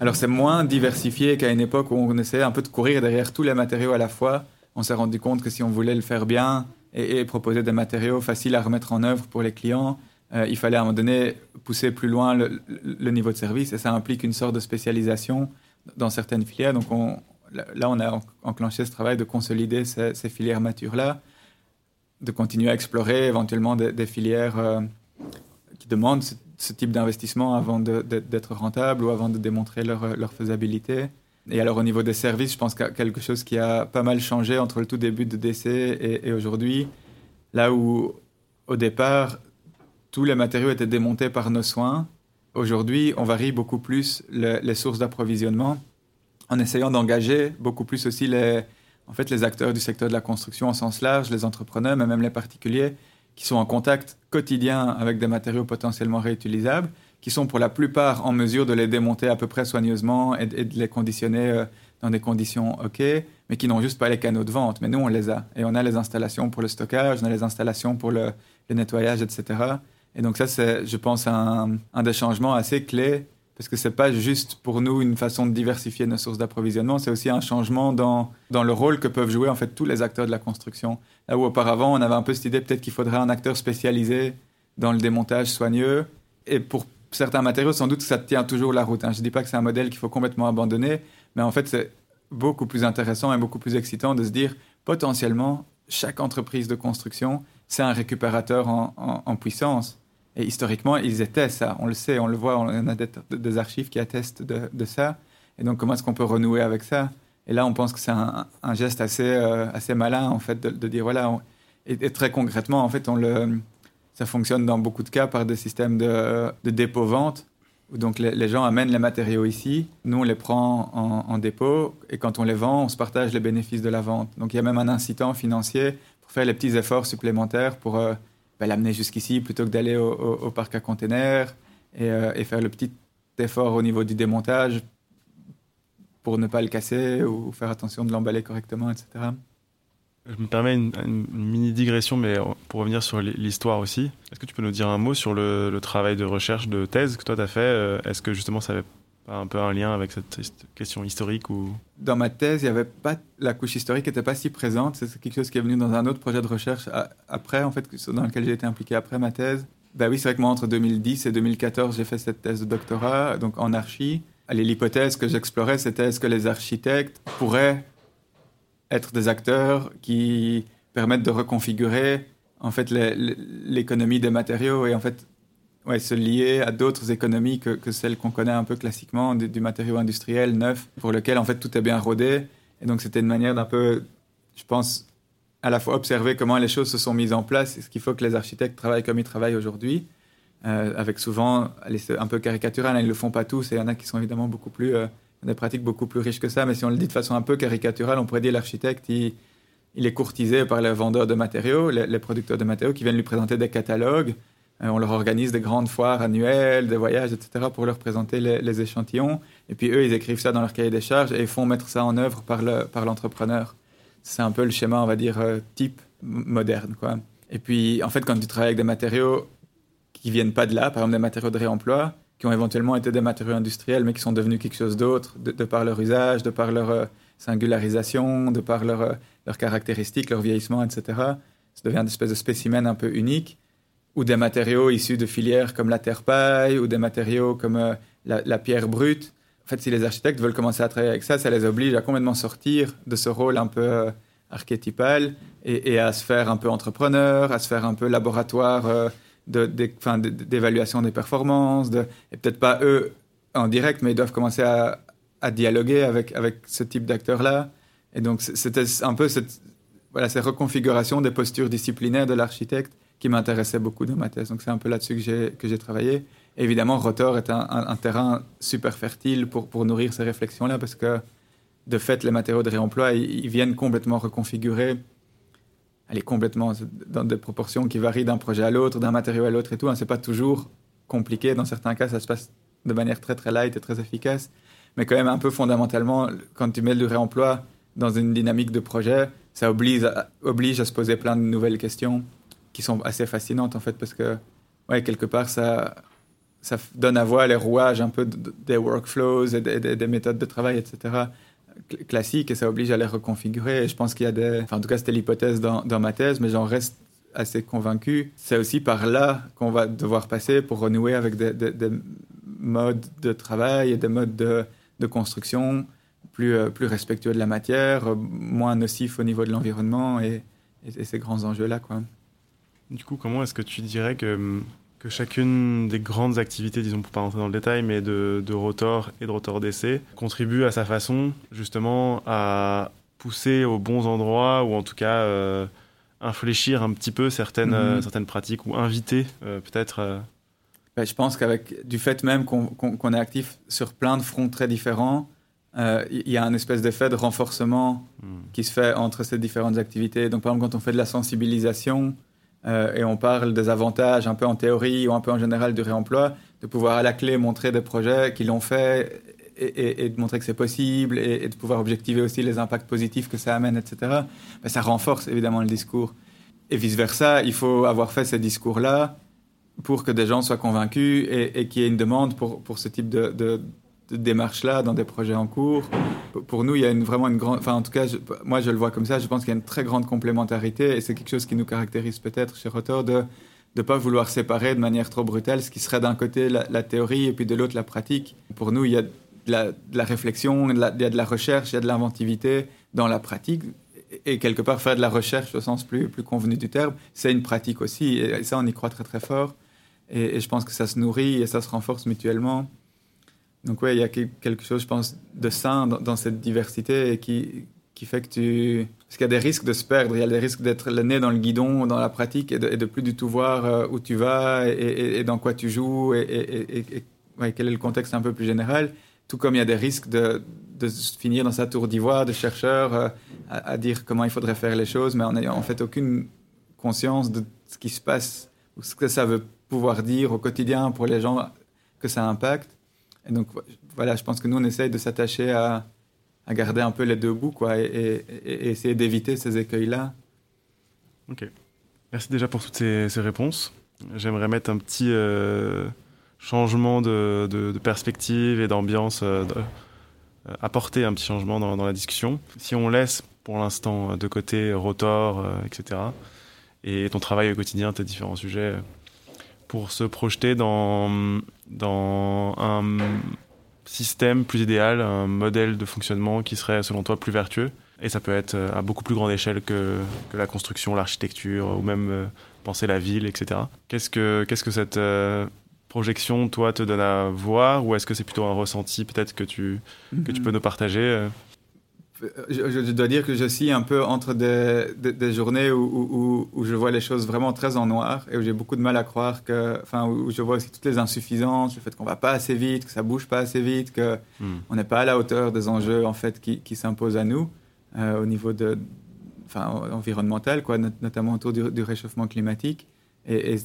[0.00, 3.32] alors c'est moins diversifié qu'à une époque où on essayait un peu de courir derrière
[3.32, 4.44] tous les matériaux à la fois.
[4.74, 7.72] On s'est rendu compte que si on voulait le faire bien et, et, proposer des
[7.72, 9.98] matériaux faciles à remettre en œuvre pour les clients,
[10.32, 11.34] euh, il fallait à un moment donné
[11.64, 15.50] pousser plus loin le, le, niveau de service et ça implique une sorte de spécialisation
[15.96, 16.72] dans certaines filières.
[16.72, 17.18] Donc on,
[17.52, 21.20] là, on a enclenché ce travail de consolider ces, filières matures-là,
[22.20, 24.80] de continuer à explorer éventuellement des, filières euh,
[25.78, 31.06] qui demandent ce type d'investissement avant d'être rentable ou avant de démontrer leur, leur, faisabilité.
[31.50, 33.86] Et alors au niveau des services, je pense qu'il y a quelque chose qui a
[33.86, 36.86] pas mal changé entre le tout début de DC et, aujourd'hui,
[37.54, 38.14] là où
[38.66, 39.38] au départ,
[40.10, 42.06] tous les matériaux étaient démontés par nos soins.
[42.54, 45.78] Aujourd'hui, on varie beaucoup plus le, les sources d'approvisionnement
[46.50, 48.62] en essayant d'engager beaucoup plus aussi les,
[49.06, 52.06] en fait, les acteurs du secteur de la construction au sens large, les entrepreneurs, mais
[52.06, 52.94] même les particuliers,
[53.36, 56.90] qui sont en contact quotidien avec des matériaux potentiellement réutilisables,
[57.20, 60.46] qui sont pour la plupart en mesure de les démonter à peu près soigneusement et,
[60.46, 61.64] de les conditionner euh,
[62.02, 63.00] dans des conditions OK,
[63.48, 64.80] mais qui n'ont juste pas les canaux de vente.
[64.80, 65.46] Mais nous, on les a.
[65.54, 68.32] Et on a les installations pour le stockage, on a les installations pour le,
[68.68, 69.44] le nettoyage, etc.
[70.16, 73.26] Et donc ça, c'est, je pense, un, un des changements assez clés
[73.60, 77.10] parce que c'est pas juste pour nous une façon de diversifier nos sources d'approvisionnement, c'est
[77.10, 80.24] aussi un changement dans, dans le rôle que peuvent jouer en fait tous les acteurs
[80.24, 80.96] de la construction.
[81.28, 84.32] Là où auparavant on avait un peu cette idée peut-être qu'il faudrait un acteur spécialisé
[84.78, 86.06] dans le démontage soigneux,
[86.46, 89.04] et pour certains matériaux sans doute ça tient toujours la route.
[89.04, 89.12] Hein.
[89.12, 91.02] Je dis pas que c'est un modèle qu'il faut complètement abandonner,
[91.36, 91.92] mais en fait c'est
[92.30, 94.56] beaucoup plus intéressant et beaucoup plus excitant de se dire
[94.86, 99.99] potentiellement chaque entreprise de construction c'est un récupérateur en, en, en puissance
[100.40, 101.76] et historiquement, ils étaient ça.
[101.80, 105.18] On le sait, on le voit, on a des, archives qui attestent de, ça.
[105.58, 107.10] Et donc, comment est-ce qu'on peut renouer avec ça?
[107.46, 110.88] Et là, on pense que c'est un, geste assez, euh, assez malin, en fait, de,
[110.88, 111.40] dire, voilà, on,
[111.86, 113.60] et, très concrètement, en fait, on le,
[114.14, 117.46] ça fonctionne dans beaucoup de cas par des systèmes de, de dépôt-vente,
[117.92, 122.18] donc les, gens amènent les matériaux ici, nous, on les prend en, en, dépôt, et
[122.18, 124.30] quand on les vend, on se partage les bénéfices de la vente.
[124.38, 127.96] Donc, il y a même un incitant financier pour faire les petits efforts supplémentaires pour...
[127.96, 128.14] Euh,
[128.60, 131.56] bah, l'amener jusqu'ici plutôt que d'aller au, parc à containers
[131.94, 132.92] et, euh, et, faire le petit
[133.38, 134.82] effort au niveau du démontage
[136.22, 139.30] pour ne pas le casser ou faire attention de l'emballer correctement, etc.
[140.26, 140.92] Je me permets une,
[141.32, 142.36] mini digression, mais
[142.68, 145.70] pour revenir sur l'histoire aussi, est-ce que tu peux nous dire un mot sur le,
[145.70, 148.60] le travail de recherche de thèse que toi tu as fait euh, Est-ce que justement
[148.60, 148.84] ça avait
[149.30, 151.70] un peu un lien avec cette question historique ou?
[151.98, 154.96] Dans ma thèse, il y avait pas la couche historique n'était pas si présente.
[154.96, 156.88] C'est quelque chose qui est venu dans un autre projet de recherche
[157.28, 159.66] après, en fait, dans lequel j'ai été impliqué après ma thèse.
[159.94, 162.64] Ben oui, c'est vrai que moi, entre 2010 et 2014, j'ai fait cette thèse de
[162.64, 164.22] doctorat, donc en archi.
[164.50, 167.84] L'hypothèse que j'explorais, c'était est-ce que les architectes pourraient
[168.90, 172.26] être des acteurs qui permettent de reconfigurer
[172.58, 175.26] en fait l'économie des matériaux et en fait
[175.86, 179.60] ouais, se lier à d'autres économies que, que celles qu'on connaît un peu classiquement, du,
[179.60, 182.46] matériau industriel neuf, pour lequel en fait tout est bien rodé.
[182.82, 184.04] Et donc c'était une manière d'un peu,
[184.56, 185.06] je pense,
[185.62, 188.14] à la fois observer comment les choses se sont mises en place ce qu'il faut
[188.14, 190.06] que les architectes travaillent comme ils travaillent aujourd'hui,
[190.66, 191.70] euh, avec souvent,
[192.18, 193.94] un peu caricatural, hein, ils ne le font pas tous, et il y en a
[193.94, 195.06] qui sont évidemment beaucoup plus, euh,
[195.42, 197.42] des pratiques beaucoup plus riches que ça, mais si on le dit de façon un
[197.42, 199.34] peu caricaturale, on pourrait dire l'architecte, il,
[199.94, 203.22] il, est courtisé par les vendeurs de matériaux, les, producteurs de matériaux qui viennent lui
[203.22, 204.34] présenter des catalogues,
[204.88, 209.40] on leur organise des grandes foires annuelles, des voyages, etc., pour leur présenter les, échantillons,
[209.68, 212.04] et puis eux, ils écrivent ça dans leur cahier des charges et font mettre ça
[212.04, 213.76] en œuvre par l'entrepreneur.
[214.22, 216.94] C'est un peu le schéma, on va dire, euh, type moderne.
[216.98, 217.18] Quoi.
[217.50, 219.48] Et puis, en fait, quand tu travailles avec des matériaux
[220.12, 223.12] qui viennent pas de là, par exemple des matériaux de réemploi, qui ont éventuellement été
[223.12, 226.50] des matériaux industriels, mais qui sont devenus quelque chose d'autre, de, par leur usage, de
[226.50, 227.04] par leur euh,
[227.38, 229.16] singularisation, de par leurs
[229.46, 231.02] leur caractéristiques, leur vieillissement, etc.
[231.16, 233.58] Ça devient une espèce de spécimen un peu unique.
[234.16, 237.94] Ou des matériaux issus de filières comme la terre-paille, ou des matériaux comme euh,
[238.24, 239.32] la, pierre brute
[239.64, 242.02] en fait, si les architectes veulent commencer à travailler avec ça, ça les oblige à
[242.02, 244.10] complètement sortir de ce rôle un peu euh,
[244.50, 249.08] archétypal et, à se faire un peu entrepreneur, à se faire un peu laboratoire euh,
[249.46, 251.90] d'évaluation de, de, des performances,
[252.32, 253.12] et peut-être pas eux
[253.54, 254.98] en direct, mais ils doivent commencer à,
[255.40, 257.70] à dialoguer avec, avec ce type d'acteurs-là.
[258.12, 259.60] Et donc, c'était un peu cette,
[260.12, 264.48] voilà, cette reconfiguration des postures disciplinaires de l'architecte qui m'intéressait beaucoup dans ma thèse.
[264.48, 265.22] Donc, c'est un peu là-dessus
[265.56, 266.24] que j'ai travaillé
[266.56, 271.20] évidemment, Rotor est un, terrain super fertile pour, nourrir ces réflexions-là, parce que,
[271.86, 274.98] de fait, les matériaux de réemploi, ils, viennent complètement reconfigurer,
[276.08, 276.72] aller complètement
[277.06, 279.88] dans des proportions qui varient d'un projet à l'autre, d'un matériau à l'autre et tout.
[279.88, 279.94] Hein.
[279.94, 280.68] C'est pas toujours
[281.06, 281.54] compliqué.
[281.54, 282.50] Dans certains cas, ça se passe
[282.84, 284.50] de manière très, très light et très efficace.
[284.96, 287.64] Mais quand même, un peu fondamentalement, quand tu mets du réemploi
[287.96, 290.04] dans une dynamique de projet, ça oblige
[290.80, 292.24] à se poser plein de nouvelles questions
[292.72, 294.36] qui sont assez fascinantes, en fait, parce que,
[294.88, 295.94] ouais, quelque part, ça
[296.62, 300.38] ça donne à voir les rouages un peu des workflows et des, des, des méthodes
[300.38, 301.24] de travail, etc.
[302.08, 303.84] classiques et ça oblige à les reconfigurer.
[303.84, 304.60] Et je pense qu'il y a des...
[304.62, 306.96] Enfin, en tout cas, c'était l'hypothèse dans, ma thèse, mais j'en reste
[307.34, 308.32] assez convaincu.
[308.36, 311.90] C'est aussi par là qu'on va devoir passer pour renouer avec des, des, des,
[312.58, 314.66] modes de travail et des modes de,
[314.98, 315.86] de construction
[316.32, 320.42] plus, euh, plus respectueux de la matière, moins nocifs au niveau de l'environnement et,
[320.86, 321.78] et, et, ces grands enjeux-là.
[321.78, 322.02] Quoi.
[322.90, 324.60] Du coup, comment est-ce que tu dirais que
[325.00, 328.52] que chacune des grandes activités, disons pour pas rentrer dans le détail, mais de, de
[328.52, 334.62] rotor et de rotor d'essai, contribue à sa façon justement à pousser aux bons endroits
[334.62, 335.66] ou en tout cas euh,
[336.20, 337.98] infléchir un petit peu certaines, -hmm.
[337.98, 340.20] euh, certaines pratiques ou inviter euh, peut-être.
[340.96, 344.22] Ben, je pense qu'avec du fait même qu'on qu qu est actif sur plein de
[344.22, 345.30] fronts très différents,
[346.10, 347.90] il y a un espèce d'effet de renforcement
[348.22, 348.26] mm.
[348.52, 350.28] qui se fait entre ces différentes activités.
[350.28, 352.14] Donc par exemple quand on fait de la sensibilisation,
[352.66, 355.74] euh, et on parle des avantages un peu en théorie ou un peu en général
[355.74, 359.22] du réemploi, de pouvoir à la clé montrer des projets qui l'ont fait
[359.56, 363.36] et, de montrer que c'est possible et, de pouvoir objectiver aussi les impacts positifs que
[363.36, 363.96] ça amène, etc.
[364.62, 366.14] Ben, ça renforce évidemment le discours.
[366.70, 369.18] Et vice-versa, il faut avoir fait ces discours-là
[369.82, 372.88] pour que des gens soient convaincus et, qu'il y ait une demande pour, pour ce
[372.88, 373.60] type de
[374.10, 375.88] démarche-là dans des projets en cours.
[376.46, 377.58] Pour nous, il y a une, vraiment une grande...
[377.58, 378.06] Enfin, en tout cas,
[378.44, 379.18] moi, je le vois comme ça.
[379.18, 381.64] Je pense qu'il y a une très grande complémentarité et c'est quelque chose qui nous
[381.64, 383.24] caractérise peut-être chez Rotor de
[383.76, 387.26] ne pas vouloir séparer de manière trop brutale ce qui serait d'un côté la, théorie
[387.26, 388.36] et puis de l'autre la pratique.
[388.56, 389.10] Pour nous, il y a de
[389.46, 391.86] la, de réflexion, de la, il y a de la recherche, il y a de
[391.86, 393.62] l'inventivité dans la pratique.
[394.26, 397.30] Et quelque part, faire de la recherche au sens plus, plus convenu du terme, c'est
[397.30, 398.18] une pratique aussi.
[398.18, 399.54] Et ça, on y croit très très fort.
[400.12, 402.68] Et je pense que ça se nourrit et ça se renforce mutuellement.
[403.64, 407.18] Donc oui, il y a quelque chose, je pense, de sain dans, cette diversité et
[407.18, 408.88] qui, qui fait que tu...
[409.06, 410.90] Parce qu'il y a des risques de se perdre, il y a des risques d'être
[410.90, 413.86] le nez dans le guidon, dans la pratique, et de, plus du tout voir euh,
[413.90, 417.04] où tu vas et, dans quoi tu joues, et,
[417.38, 418.94] ouais, quel est le contexte un peu plus général.
[419.28, 420.42] Tout comme il y a des risques de,
[420.78, 423.08] de finir dans sa tour d'ivoire de chercheur euh,
[423.50, 426.28] à, à, dire comment il faudrait faire les choses, mais en n'ayant en fait aucune
[426.78, 430.90] conscience de ce qui se passe, ou ce que ça veut pouvoir dire au quotidien
[430.90, 431.50] pour les gens
[431.98, 432.70] que ça impacte.
[433.30, 433.46] Et donc,
[433.94, 435.86] voilà, je pense que nous, on essaye de s'attacher à,
[436.48, 440.14] garder un peu les deux bouts, quoi, et, essayer d'éviter ces écueils-là.
[441.30, 441.48] Ok.
[442.12, 443.72] Merci déjà pour toutes ces, réponses.
[444.16, 445.86] J'aimerais mettre un petit euh,
[446.38, 452.40] changement de, perspective et d'ambiance, euh, euh, apporter un petit changement dans, la discussion.
[452.56, 456.00] Si on laisse pour l'instant de côté Rotor, etc.,
[456.82, 458.74] et ton travail au quotidien, tes différents sujets,
[459.68, 461.40] pour se projeter dans,
[461.70, 462.98] dans un
[463.84, 467.70] système plus idéal, un modèle de fonctionnement qui serait selon toi plus vertueux.
[468.02, 469.98] Et ça peut être à beaucoup plus grande échelle que,
[470.30, 472.26] que la construction, l'architecture ou même euh,
[472.64, 473.60] penser la ville, etc.
[473.88, 475.46] Qu'est-ce que, qu'est-ce que cette euh,
[475.88, 479.44] projection, toi, te donne à voir Ou est-ce que c'est plutôt un ressenti peut-être que
[479.44, 479.80] tu,
[480.24, 481.28] que tu peux nous partager
[482.22, 482.28] euh?
[482.48, 486.74] je, dois dire que je suis un peu entre des, des, journées où, où, je
[486.74, 489.44] vois les choses vraiment très en noir et où j'ai beaucoup de mal à croire
[489.44, 492.54] que, enfin, où je vois aussi toutes les insuffisances, le fait qu'on va pas assez
[492.54, 494.58] vite, que ça bouge pas assez vite, que hmm.
[494.68, 497.50] on n'est pas à la hauteur des enjeux en fait qui, qui s'imposent à nous
[497.96, 498.78] euh, au niveau de,
[499.46, 502.86] enfin, environnemental, quoi, notamment autour du, réchauffement climatique
[503.26, 503.58] et, et,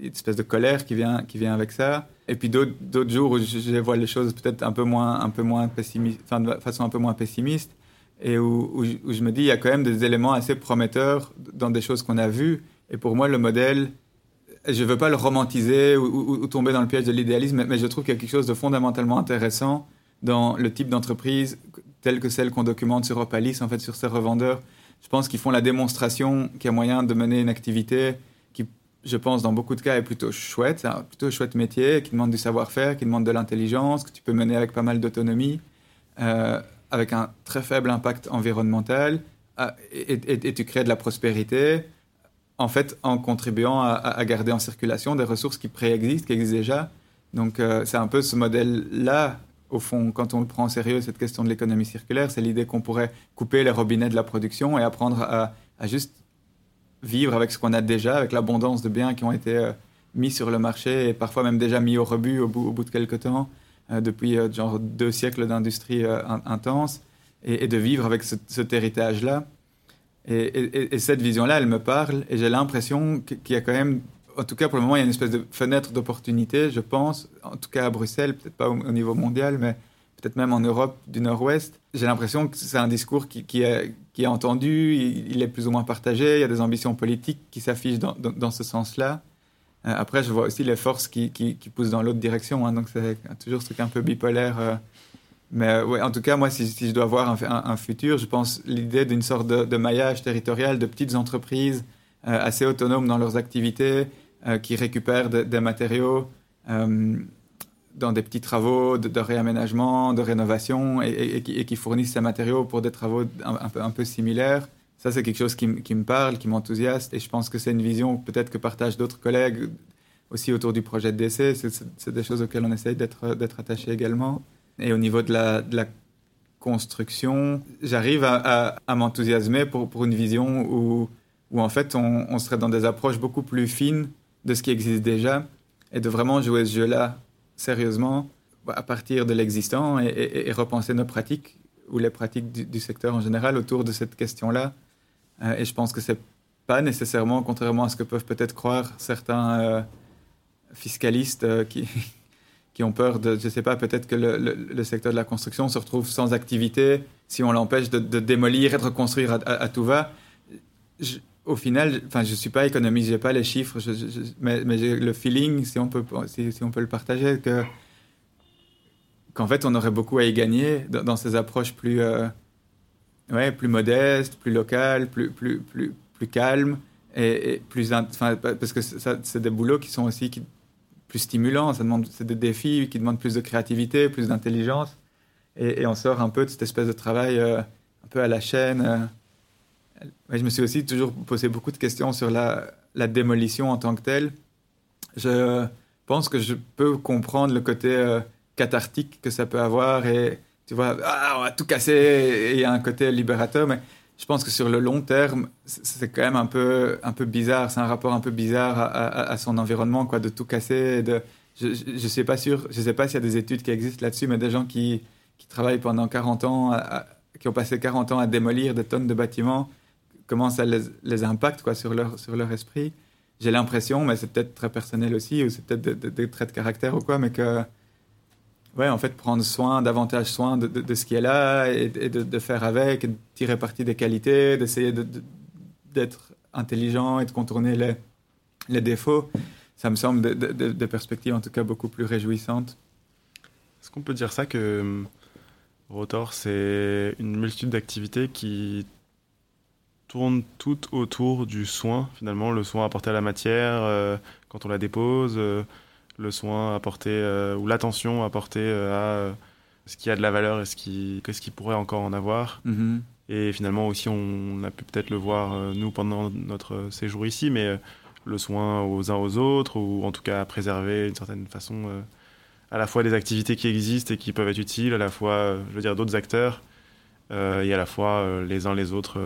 [0.00, 2.08] une espèce de colère qui vient, qui vient avec ça.
[2.28, 5.42] Et puis d'autres jours où je, vois les choses peut-être un peu moins, un peu
[5.42, 7.75] moins pessimiste, enfin, de façon un peu moins pessimiste
[8.20, 11.70] et où, je me dis il y a quand même des éléments assez prometteurs dans
[11.70, 12.64] des choses qu'on a vues.
[12.90, 13.90] Et pour moi, le modèle,
[14.66, 17.86] je ne veux pas le romantiser ou, tomber dans le piège de l'idéalisme, mais je
[17.86, 19.86] trouve qu'il y a quelque chose de fondamentalement intéressant
[20.22, 21.58] dans le type d'entreprise
[22.00, 24.62] telle que celle qu'on documente sur Opalis, en fait, sur ces revendeurs.
[25.02, 28.14] Je pense qu'ils font la démonstration qu'il y a moyen de mener une activité
[28.52, 28.64] qui,
[29.04, 30.84] je pense, dans beaucoup de cas, est plutôt chouette.
[30.84, 34.32] Un plutôt chouette métier qui demande du savoir-faire, qui demande de l'intelligence, que tu peux
[34.32, 35.60] mener avec pas mal d'autonomie.
[36.20, 36.60] Euh,
[36.90, 39.20] avec un très faible impact environnemental
[39.58, 41.82] euh, et, tu crées de la prospérité
[42.58, 46.90] en fait en contribuant à, garder en circulation des ressources qui préexistent, qui existent déjà.
[47.34, 51.02] Donc euh, c'est un peu ce modèle-là, au fond, quand on le prend en sérieux,
[51.02, 54.78] cette question de l'économie circulaire, c'est l'idée qu'on pourrait couper les robinets de la production
[54.78, 55.52] et apprendre à,
[55.86, 56.14] juste
[57.02, 59.72] vivre avec ce qu'on a déjà, avec l'abondance de biens qui ont été euh,
[60.14, 62.84] mis sur le marché et parfois même déjà mis au rebut au bout, au bout
[62.84, 63.50] de quelques temps.
[63.92, 67.02] Euh, depuis euh, genre deux siècles d'industrie euh, intense
[67.44, 69.46] et, de vivre avec cet héritage-là.
[70.26, 74.00] Et, cette vision-là, elle me parle et j'ai l'impression qu'il y a quand même,
[74.36, 76.80] en tout cas pour le moment, il y a une espèce de fenêtre d'opportunité, je
[76.80, 79.76] pense, en tout cas à Bruxelles, peut-être pas au, niveau mondial, mais
[80.20, 81.78] peut-être même en Europe du Nord-Ouest.
[81.94, 86.38] J'ai l'impression que c'est un discours qui, est, entendu, il, est plus ou moins partagé,
[86.38, 89.22] il y a des ambitions politiques qui s'affichent dans ce sens-là.
[89.86, 92.66] Euh, après, je vois aussi les forces qui, qui, poussent dans l'autre direction.
[92.66, 94.58] Hein, donc, c'est toujours ce truc un peu bipolaire.
[94.58, 94.74] Euh.
[95.52, 99.04] Mais euh, en tout cas, moi, si, je dois voir un, futur, je pense l'idée
[99.04, 101.84] d'une sorte de, maillage territorial de petites entreprises
[102.24, 104.08] assez autonomes dans leurs activités,
[104.62, 106.28] qui récupèrent des matériaux
[106.66, 112.90] dans des petits travaux de, réaménagement, de rénovation, et, qui, fournissent ces matériaux pour des
[112.90, 114.66] travaux un peu similaires
[114.98, 117.14] ça, c'est quelque chose qui, me parle, qui m'enthousiaste.
[117.14, 119.70] Et je pense que c'est une vision peut-être que partagent d'autres collègues
[120.30, 121.54] aussi autour du projet de décès.
[121.54, 123.24] C'est des choses auxquelles on essaye d'être
[123.58, 124.42] attaché également.
[124.78, 125.86] Et au niveau de la,
[126.58, 131.08] construction, j'arrive à, m'enthousiasmer pour, une vision où,
[131.50, 134.08] où en fait, on, serait dans des approches beaucoup plus fines
[134.44, 135.46] de ce qui existe déjà
[135.92, 137.18] et de vraiment jouer ce jeu-là
[137.56, 138.28] sérieusement
[138.68, 143.56] à partir de l'existant et, repenser nos pratiques ou les pratiques du, secteur en général
[143.56, 144.74] autour de cette question-là
[145.42, 146.18] et je pense que c'est
[146.66, 149.82] pas nécessairement, contrairement à ce que peuvent peut-être croire certains euh,
[150.72, 151.88] fiscalistes euh, qui,
[152.74, 155.78] qui ont peur de, je sais pas, peut-être que le, secteur de la construction se
[155.78, 160.12] retrouve sans activité si on l'empêche de, démolir et de reconstruire à, tout va.
[161.44, 163.78] au final, enfin, je suis pas économiste, j'ai pas les chiffres,
[164.40, 167.64] mais, mais j'ai le feeling, si on peut, si, on peut le partager, que
[169.34, 172.00] qu'en fait, on aurait beaucoup à y gagner dans, ces approches plus
[173.30, 176.78] ouais, plus modeste, plus local, plus, plus, plus, plus calme,
[177.14, 180.30] et, plus, parce que c'est des boulots qui sont aussi
[181.08, 181.72] plus stimulants,
[182.10, 184.96] c'est des défis qui demandent plus de créativité, plus d'intelligence,
[185.56, 188.40] et, on sort un peu de cette espèce de travail euh, un peu à la
[188.40, 189.08] chaîne.
[190.02, 190.08] Euh.
[190.28, 193.94] je me suis aussi toujours posé beaucoup de questions sur la, la démolition en tant
[193.94, 194.32] que telle.
[195.16, 195.66] Je
[196.04, 198.20] pense que je peux comprendre le côté euh,
[198.56, 202.64] cathartique que ça peut avoir et tu vois, ah, on va tout casser, il y
[202.64, 203.80] a un côté libérateur, mais
[204.18, 207.70] je pense que sur le long terme, c'est quand même un peu, un peu bizarre,
[207.70, 211.02] c'est un rapport un peu bizarre à, son environnement, quoi, de tout casser.
[211.02, 211.22] De,
[211.60, 214.04] je ne sais pas sûr, je sais pas s'il y a des études qui existent
[214.04, 215.02] là-dessus, mais des gens qui,
[215.38, 216.72] qui travaillent pendant 40 ans,
[217.38, 219.68] qui ont passé 40 ans à démolir des tonnes de bâtiments,
[220.26, 222.92] comment ça les, les impacte quoi, sur, leur, sur leur esprit.
[223.38, 226.94] J'ai l'impression, mais c'est peut-être très personnel aussi, ou c'est peut-être des traits de caractère
[226.96, 227.62] ou quoi, mais que
[228.76, 232.22] ouais, en fait, prendre soin, davantage soin de, de, ce qui est là et, de,
[232.22, 234.92] de, faire avec, de tirer parti des qualités, d'essayer
[235.92, 237.96] d'être intelligent et de contourner les,
[238.68, 239.30] les défauts.
[239.76, 242.78] Ça me semble des perspectives en tout cas beaucoup plus réjouissantes.
[243.80, 245.08] Est-ce qu'on peut dire ça que hum,
[245.90, 248.86] Rotor, c'est une multitude d'activités qui
[250.08, 254.16] tournent toutes autour du soin, finalement, le soin apporté à la matière euh,
[254.48, 255.62] quand on la dépose, euh,
[256.18, 259.32] le soin apporté euh, ou l'attention apportée euh, à euh,
[259.86, 262.62] ce qui a de la valeur et ce qui, ce qui pourrait encore en avoir.
[262.66, 263.00] Mm-hmm.
[263.28, 267.76] Et finalement aussi, on a pu peut-être le voir, nous, pendant notre séjour ici, mais
[268.26, 272.00] le soin aux uns aux autres, ou en tout cas préserver d'une certaine façon euh,
[272.70, 275.32] à la fois des activités qui existent et qui peuvent être utiles, à la fois,
[275.32, 276.62] euh, je veux dire, d'autres acteurs,
[277.30, 279.18] euh, et à la fois les uns les autres,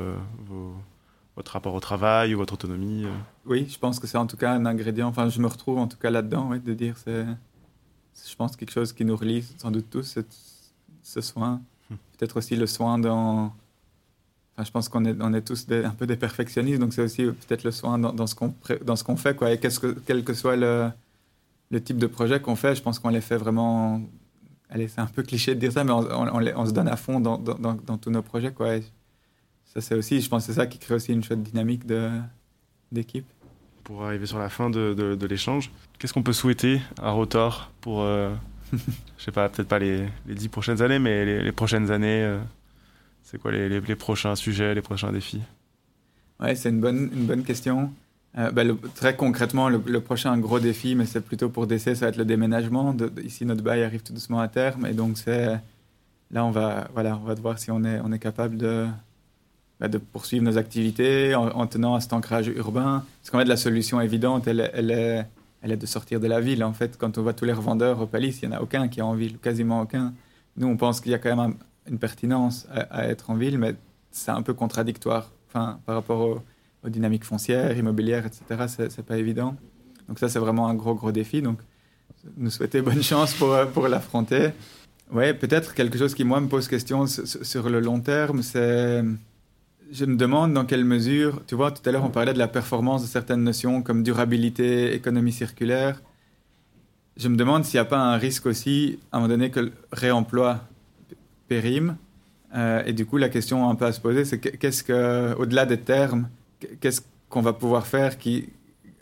[1.40, 3.06] votre rapport au travail ou votre autonomie.
[3.46, 5.88] Oui, je pense que c'est en tout cas un ingrédient, enfin je me retrouve en
[5.88, 7.24] tout cas là-dedans, de dire c'est,
[8.28, 10.18] je pense, quelque chose qui nous relie sans doute tous,
[11.02, 11.62] ce soin.
[11.88, 11.94] Hmm.
[12.18, 13.52] Peut-être aussi le soin dans
[14.64, 17.64] je pense qu'on est, on est tous un peu des perfectionnistes, donc c'est aussi peut-être
[17.64, 19.52] le soin dans, ce qu'on dans ce qu'on fait, quoi.
[19.52, 20.90] Et qu'est-ce que, quel que soit le,
[21.70, 24.02] le type de projet qu'on fait, je pense qu'on les fait vraiment.
[24.68, 27.18] Allez, c'est un peu cliché de dire ça, mais on, on, se donne à fond
[27.20, 28.76] dans, dans, dans, tous nos projets, quoi.
[29.72, 32.10] Ça, c'est aussi, je pense, c'est ça qui crée aussi une chouette dynamique de,
[32.90, 33.26] d'équipe.
[33.84, 38.02] Pour arriver sur la fin de, de, l'échange, qu'est-ce qu'on peut souhaiter à Rotor pour,
[38.02, 38.34] euh,
[38.72, 42.40] je sais pas, peut-être pas les, les dix prochaines années, mais les, prochaines années euh,
[43.22, 45.40] c'est quoi les, les, prochains sujets, les prochains défis?
[46.40, 47.92] Ouais, c'est une bonne, une bonne question.
[48.38, 48.62] Euh, bah,
[48.96, 52.24] très concrètement, le, prochain gros défi, mais c'est plutôt pour DC, ça va être le
[52.24, 52.96] déménagement.
[53.22, 55.60] ici, notre bail arrive tout doucement à terme, et donc c'est
[56.32, 58.88] là, on va, voilà, on va voir si on est, on est capable de,
[59.80, 63.02] bah, de poursuivre nos activités en, tenant à cet ancrage urbain.
[63.20, 65.26] Parce qu'en fait, la solution évidente, elle, elle, est,
[65.62, 66.62] elle est de sortir de la ville.
[66.62, 68.88] En fait, quand on voit tous les revendeurs au Palice, il n'y en a aucun
[68.88, 70.12] qui est en ville, quasiment aucun.
[70.58, 71.54] Nous, on pense qu'il y a quand même un,
[71.90, 73.74] une pertinence à, être en ville, mais
[74.10, 78.88] c'est un peu contradictoire enfin, par rapport aux, dynamiques foncières, immobilières, etc.
[78.88, 79.54] C'est pas évident.
[80.08, 81.42] Donc ça, c'est vraiment un gros, gros défi.
[81.42, 81.58] Donc,
[82.36, 84.50] nous souhaiter bonne chance pour, pour l'affronter.
[85.12, 89.02] Oui, peut-être quelque chose qui, moi, me pose question sur le long terme, c'est...
[89.92, 92.46] Je me demande dans quelle mesure, tu vois, tout à l'heure, on parlait de la
[92.46, 96.00] performance de certaines notions comme durabilité, économie circulaire.
[97.16, 99.60] Je me demande s'il n'y a pas un risque aussi, à un moment donné, que
[99.60, 100.60] le réemploi
[101.48, 101.96] périme.
[102.54, 105.66] Euh, et du coup, la question un peu à se poser, c'est qu'est-ce que, au-delà
[105.66, 106.28] des termes,
[106.80, 108.16] qu'est-ce qu'on va pouvoir faire,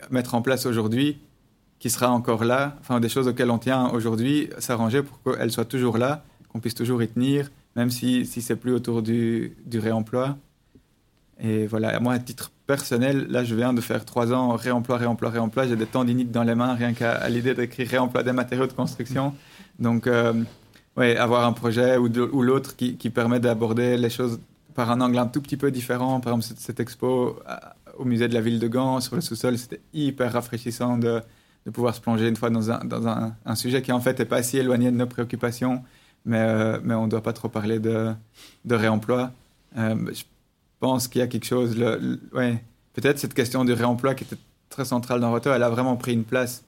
[0.09, 1.19] mettre en place aujourd'hui,
[1.79, 5.65] qui sera encore là, enfin des choses auxquelles on tient aujourd'hui, s'arranger pour qu'elles soient
[5.65, 10.37] toujours là, qu'on puisse toujours y tenir, même si, si c'est plus autour du, réemploi.
[11.41, 15.29] Et voilà, moi, à titre personnel, là, je viens de faire trois ans réemploi, réemploi,
[15.29, 15.67] réemploi.
[15.67, 19.33] J'ai des tendinites dans les mains, rien qu'à l'idée d'écrire réemploi des matériaux de construction.
[19.79, 20.33] Donc, euh,
[20.97, 24.39] ouais, avoir un projet ou, ou l'autre qui, qui, permet d'aborder les choses
[24.75, 26.19] par un angle un tout petit peu différent.
[26.19, 27.39] Par exemple, cette, expo
[27.97, 31.21] au musée de la ville de Gand, sur le sous-sol, c'était hyper rafraîchissant de,
[31.65, 34.19] de, pouvoir se plonger une fois dans, un, dans un, un, sujet qui en fait
[34.19, 35.83] n'est pas si éloigné de nos préoccupations,
[36.25, 38.13] mais, euh, mais on ne doit pas trop parler de,
[38.65, 39.31] de réemploi.
[39.77, 40.23] Euh, je
[40.79, 41.75] pense qu'il y a quelque chose,
[42.33, 42.63] ouais,
[42.93, 44.37] peut-être cette question du réemploi qui était
[44.69, 46.63] très centrale dans Roto, elle a vraiment pris une place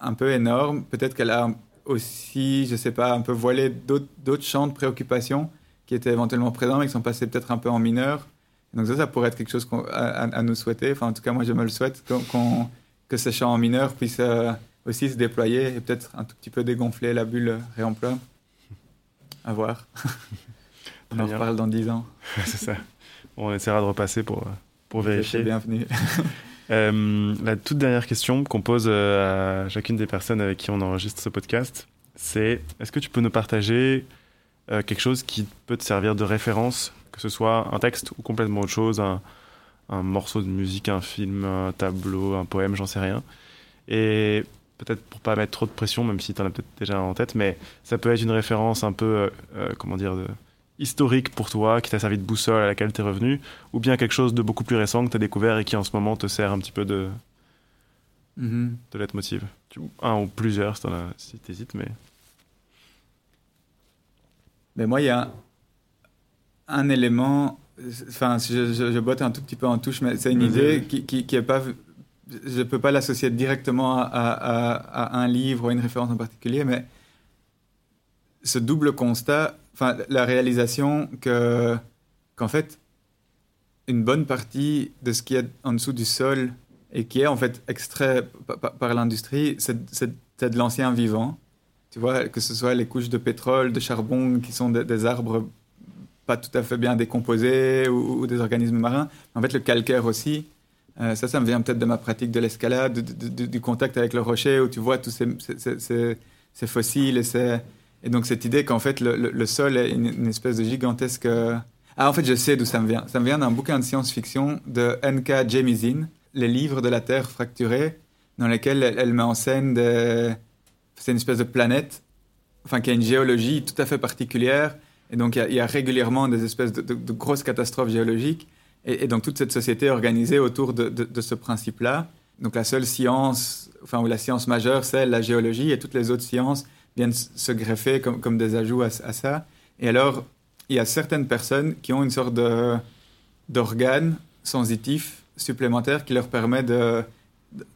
[0.00, 0.84] un peu énorme.
[0.84, 1.50] Peut-être qu'elle a
[1.84, 5.50] aussi, je sais pas, un peu voiler d'autres champs de préoccupation
[5.86, 8.26] qui étaient éventuellement présents mais qui sont passés peut-être un peu en mineur.
[8.74, 10.92] Donc ça, ça pourrait être quelque chose à, nous souhaiter.
[10.92, 12.02] Enfin, en tout cas, moi, je me le souhaite
[13.08, 14.52] que ces champs en mineur puissent euh,
[14.86, 18.18] aussi se déployer et peut-être un tout petit peu dégonfler la bulle réemploi.
[19.44, 19.86] À voir.
[21.14, 22.06] On en reparle dans dix ans.
[22.44, 22.76] C'est ça.
[23.36, 24.44] On essaiera de repasser pour,
[24.88, 25.42] pour vérifier.
[25.42, 25.86] Bienvenue.
[26.70, 30.80] Euh, la toute dernière question qu'on pose euh, à chacune des personnes avec qui on
[30.80, 34.06] enregistre ce podcast, c'est est-ce que tu peux nous partager
[34.70, 38.22] euh, quelque chose qui peut te servir de référence, que ce soit un texte ou
[38.22, 39.20] complètement autre chose, un,
[39.90, 43.22] morceau de musique, un film, un tableau, un poème, j'en sais rien.
[43.88, 44.42] Et
[44.78, 47.12] peut-être pour pas mettre trop de pression, même si tu en as peut-être déjà en
[47.12, 49.30] tête, mais ça peut être une référence un peu,
[49.78, 50.26] comment dire, de,
[50.78, 53.40] historique pour toi, qui t'a servi de boussole à laquelle tu es revenu,
[53.72, 55.84] ou bien quelque chose de beaucoup plus récent que tu as découvert et qui en
[55.84, 57.08] ce moment te sert un petit peu de,
[58.40, 58.70] mm-hmm.
[58.92, 59.44] de leitmotiv?
[60.02, 60.76] Un ou plusieurs
[61.16, 61.88] si tu hésites, mais.
[64.76, 65.30] Mais moi, il y a
[66.68, 67.60] un élément,
[68.08, 71.04] enfin, je, je, botte un tout petit peu en touche, mais c'est une idée qui,
[71.04, 71.62] qui, est pas.
[72.46, 76.10] Je ne peux pas l'associer directement à, à, à, un livre ou à une référence
[76.10, 76.86] en particulier, mais
[78.42, 81.76] ce double constat enfin, la réalisation que,
[82.36, 82.78] qu'en fait,
[83.88, 86.52] une bonne partie de ce qui est en dessous du sol
[86.92, 88.28] et qui est en fait extrait
[88.78, 91.38] par, l'industrie, c'est, de l'ancien vivant.
[91.90, 95.46] Tu vois, que ce soit les couches de pétrole, de charbon qui sont des arbres
[96.26, 99.08] pas tout à fait bien décomposés ou, des organismes marins.
[99.34, 100.46] En fait, le calcaire aussi,
[101.00, 104.20] euh, ça, ça me vient peut-être de ma pratique de l'escalade, du contact avec le
[104.20, 105.26] rocher où tu vois tous ces,
[105.58, 106.16] ces,
[106.52, 107.58] ces fossiles et ces,
[108.02, 111.26] et donc cette idée qu'en fait le, le, sol est une, espèce de gigantesque...
[111.26, 111.56] Euh,
[111.96, 113.04] ah en fait je sais d'où ça me vient.
[113.06, 115.48] Ça me vient d'un bouquin de science-fiction de N.K.
[115.48, 117.98] Jemisin, Les livres de la Terre fracturée,
[118.38, 120.32] dans lesquels elle, met en scène des...
[120.96, 122.02] C'est une espèce de planète,
[122.64, 124.76] enfin qui a une géologie tout à fait particulière.
[125.10, 128.48] Et donc il y, a régulièrement des espèces de, grosses catastrophes géologiques.
[128.84, 132.08] Et, donc toute cette société est organisée autour de, de, ce principe-là.
[132.40, 136.10] Donc la seule science, enfin ou la science majeure, c'est la géologie, et toutes les
[136.10, 136.64] autres sciences
[136.96, 139.46] viennent se greffer comme, comme des ajouts à, à, ça.
[139.78, 140.24] Et alors,
[140.68, 142.34] il y a certaines personnes qui ont une sorte
[143.48, 147.04] d'organe sensitif supplémentaire qui leur permet de,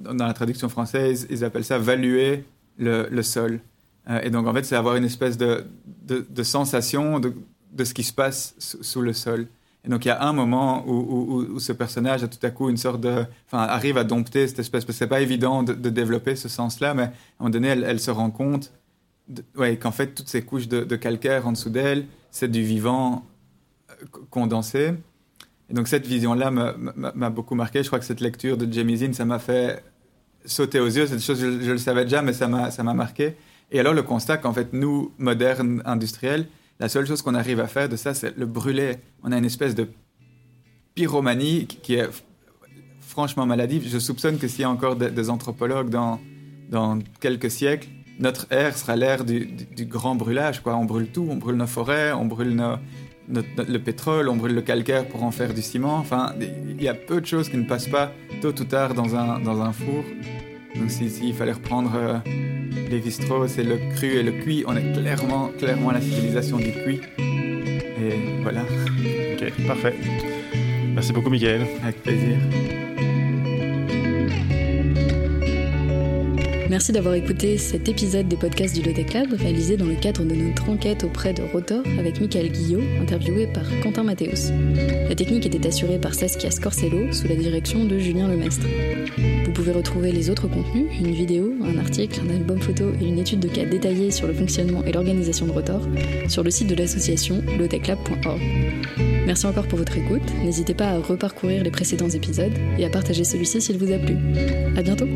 [0.01, 2.45] dans la traduction française, ils appellent ça valuer
[2.79, 3.61] le, le sol.
[4.09, 5.65] Euh, et donc, en fait, c'est avoir une espèce de,
[6.07, 7.35] de, sensation de,
[7.73, 9.47] de, ce qui se passe sous, le sol.
[9.85, 12.51] Et donc, il y a un moment où, où, où, ce personnage a tout à
[12.51, 13.25] coup une sorte de.
[13.47, 14.85] Enfin, arrive à dompter cette espèce.
[14.85, 17.11] Parce que c'est pas évident de, développer ce sens-là, mais à un
[17.41, 18.73] moment donné, elle, elle se rend compte
[19.57, 23.25] ouais, qu'en fait, toutes ces couches de, calcaire en dessous d'elle, c'est du vivant
[23.91, 23.95] euh,
[24.31, 24.95] condensé.
[25.69, 27.83] Et donc, cette vision-là m'a beaucoup marqué.
[27.83, 29.83] Je crois que cette lecture de Jamie Zinn, ça m'a fait
[30.45, 31.07] sauter aux yeux.
[31.07, 33.35] C'est une chose, je, je, le savais déjà, mais ça m'a marqué.
[33.73, 36.47] Et alors le constat qu'en fait, nous, modernes industriels,
[36.79, 38.97] la seule chose qu'on arrive à faire de ça, c'est le brûler.
[39.23, 39.89] On a une espèce de
[40.95, 42.09] pyromanie qui est
[43.01, 43.89] franchement maladive.
[43.89, 46.21] Je soupçonne que s'il y a encore des, anthropologues dans,
[46.71, 47.89] dans quelques siècles,
[48.19, 49.49] notre ère sera l'ère du,
[49.81, 50.61] grand brûlage.
[50.61, 50.77] Quoi.
[50.77, 52.57] On brûle tout, on brûle nos forêts, on brûle
[53.29, 55.97] le pétrole, on brûle le calcaire pour en faire du ciment.
[55.97, 59.17] Enfin, il y a peu de choses qui ne passent pas tôt ou tard dans
[59.17, 60.05] un, dans un four.
[60.77, 62.19] Donc s'il fallait reprendre euh,
[62.91, 66.59] les strauss c'est le cru et le cuit, on est clairement, clairement à la civilisation
[66.59, 67.01] du cuit.
[67.19, 68.63] Et voilà.
[68.63, 69.95] Ok, parfait.
[70.95, 71.67] Merci beaucoup, Miguel.
[71.83, 72.37] Avec plaisir.
[76.69, 80.35] Merci d'avoir écouté cet épisode des podcasts du Lotec Lab réalisé dans le cadre de
[80.35, 84.51] notre enquête auprès de Rotor avec Michael Guillot, interviewé par Quentin Mathéus.
[85.09, 88.67] La technique était assurée par Saskia Scorcello sous la direction de Julien Lemestre.
[89.45, 93.21] Vous pouvez retrouver les autres contenus, une vidéo, un article, un album photo et une
[93.21, 95.83] étude de cas détaillée sur le fonctionnement et l'organisation de Rotor
[96.29, 98.41] sur le site de l'association loteclab.org.
[99.25, 100.23] Merci encore pour votre écoute.
[100.45, 104.17] N'hésitez pas à reparcourir les précédents épisodes et à partager celui-ci s'il vous a plu.
[104.77, 105.07] À bientôt!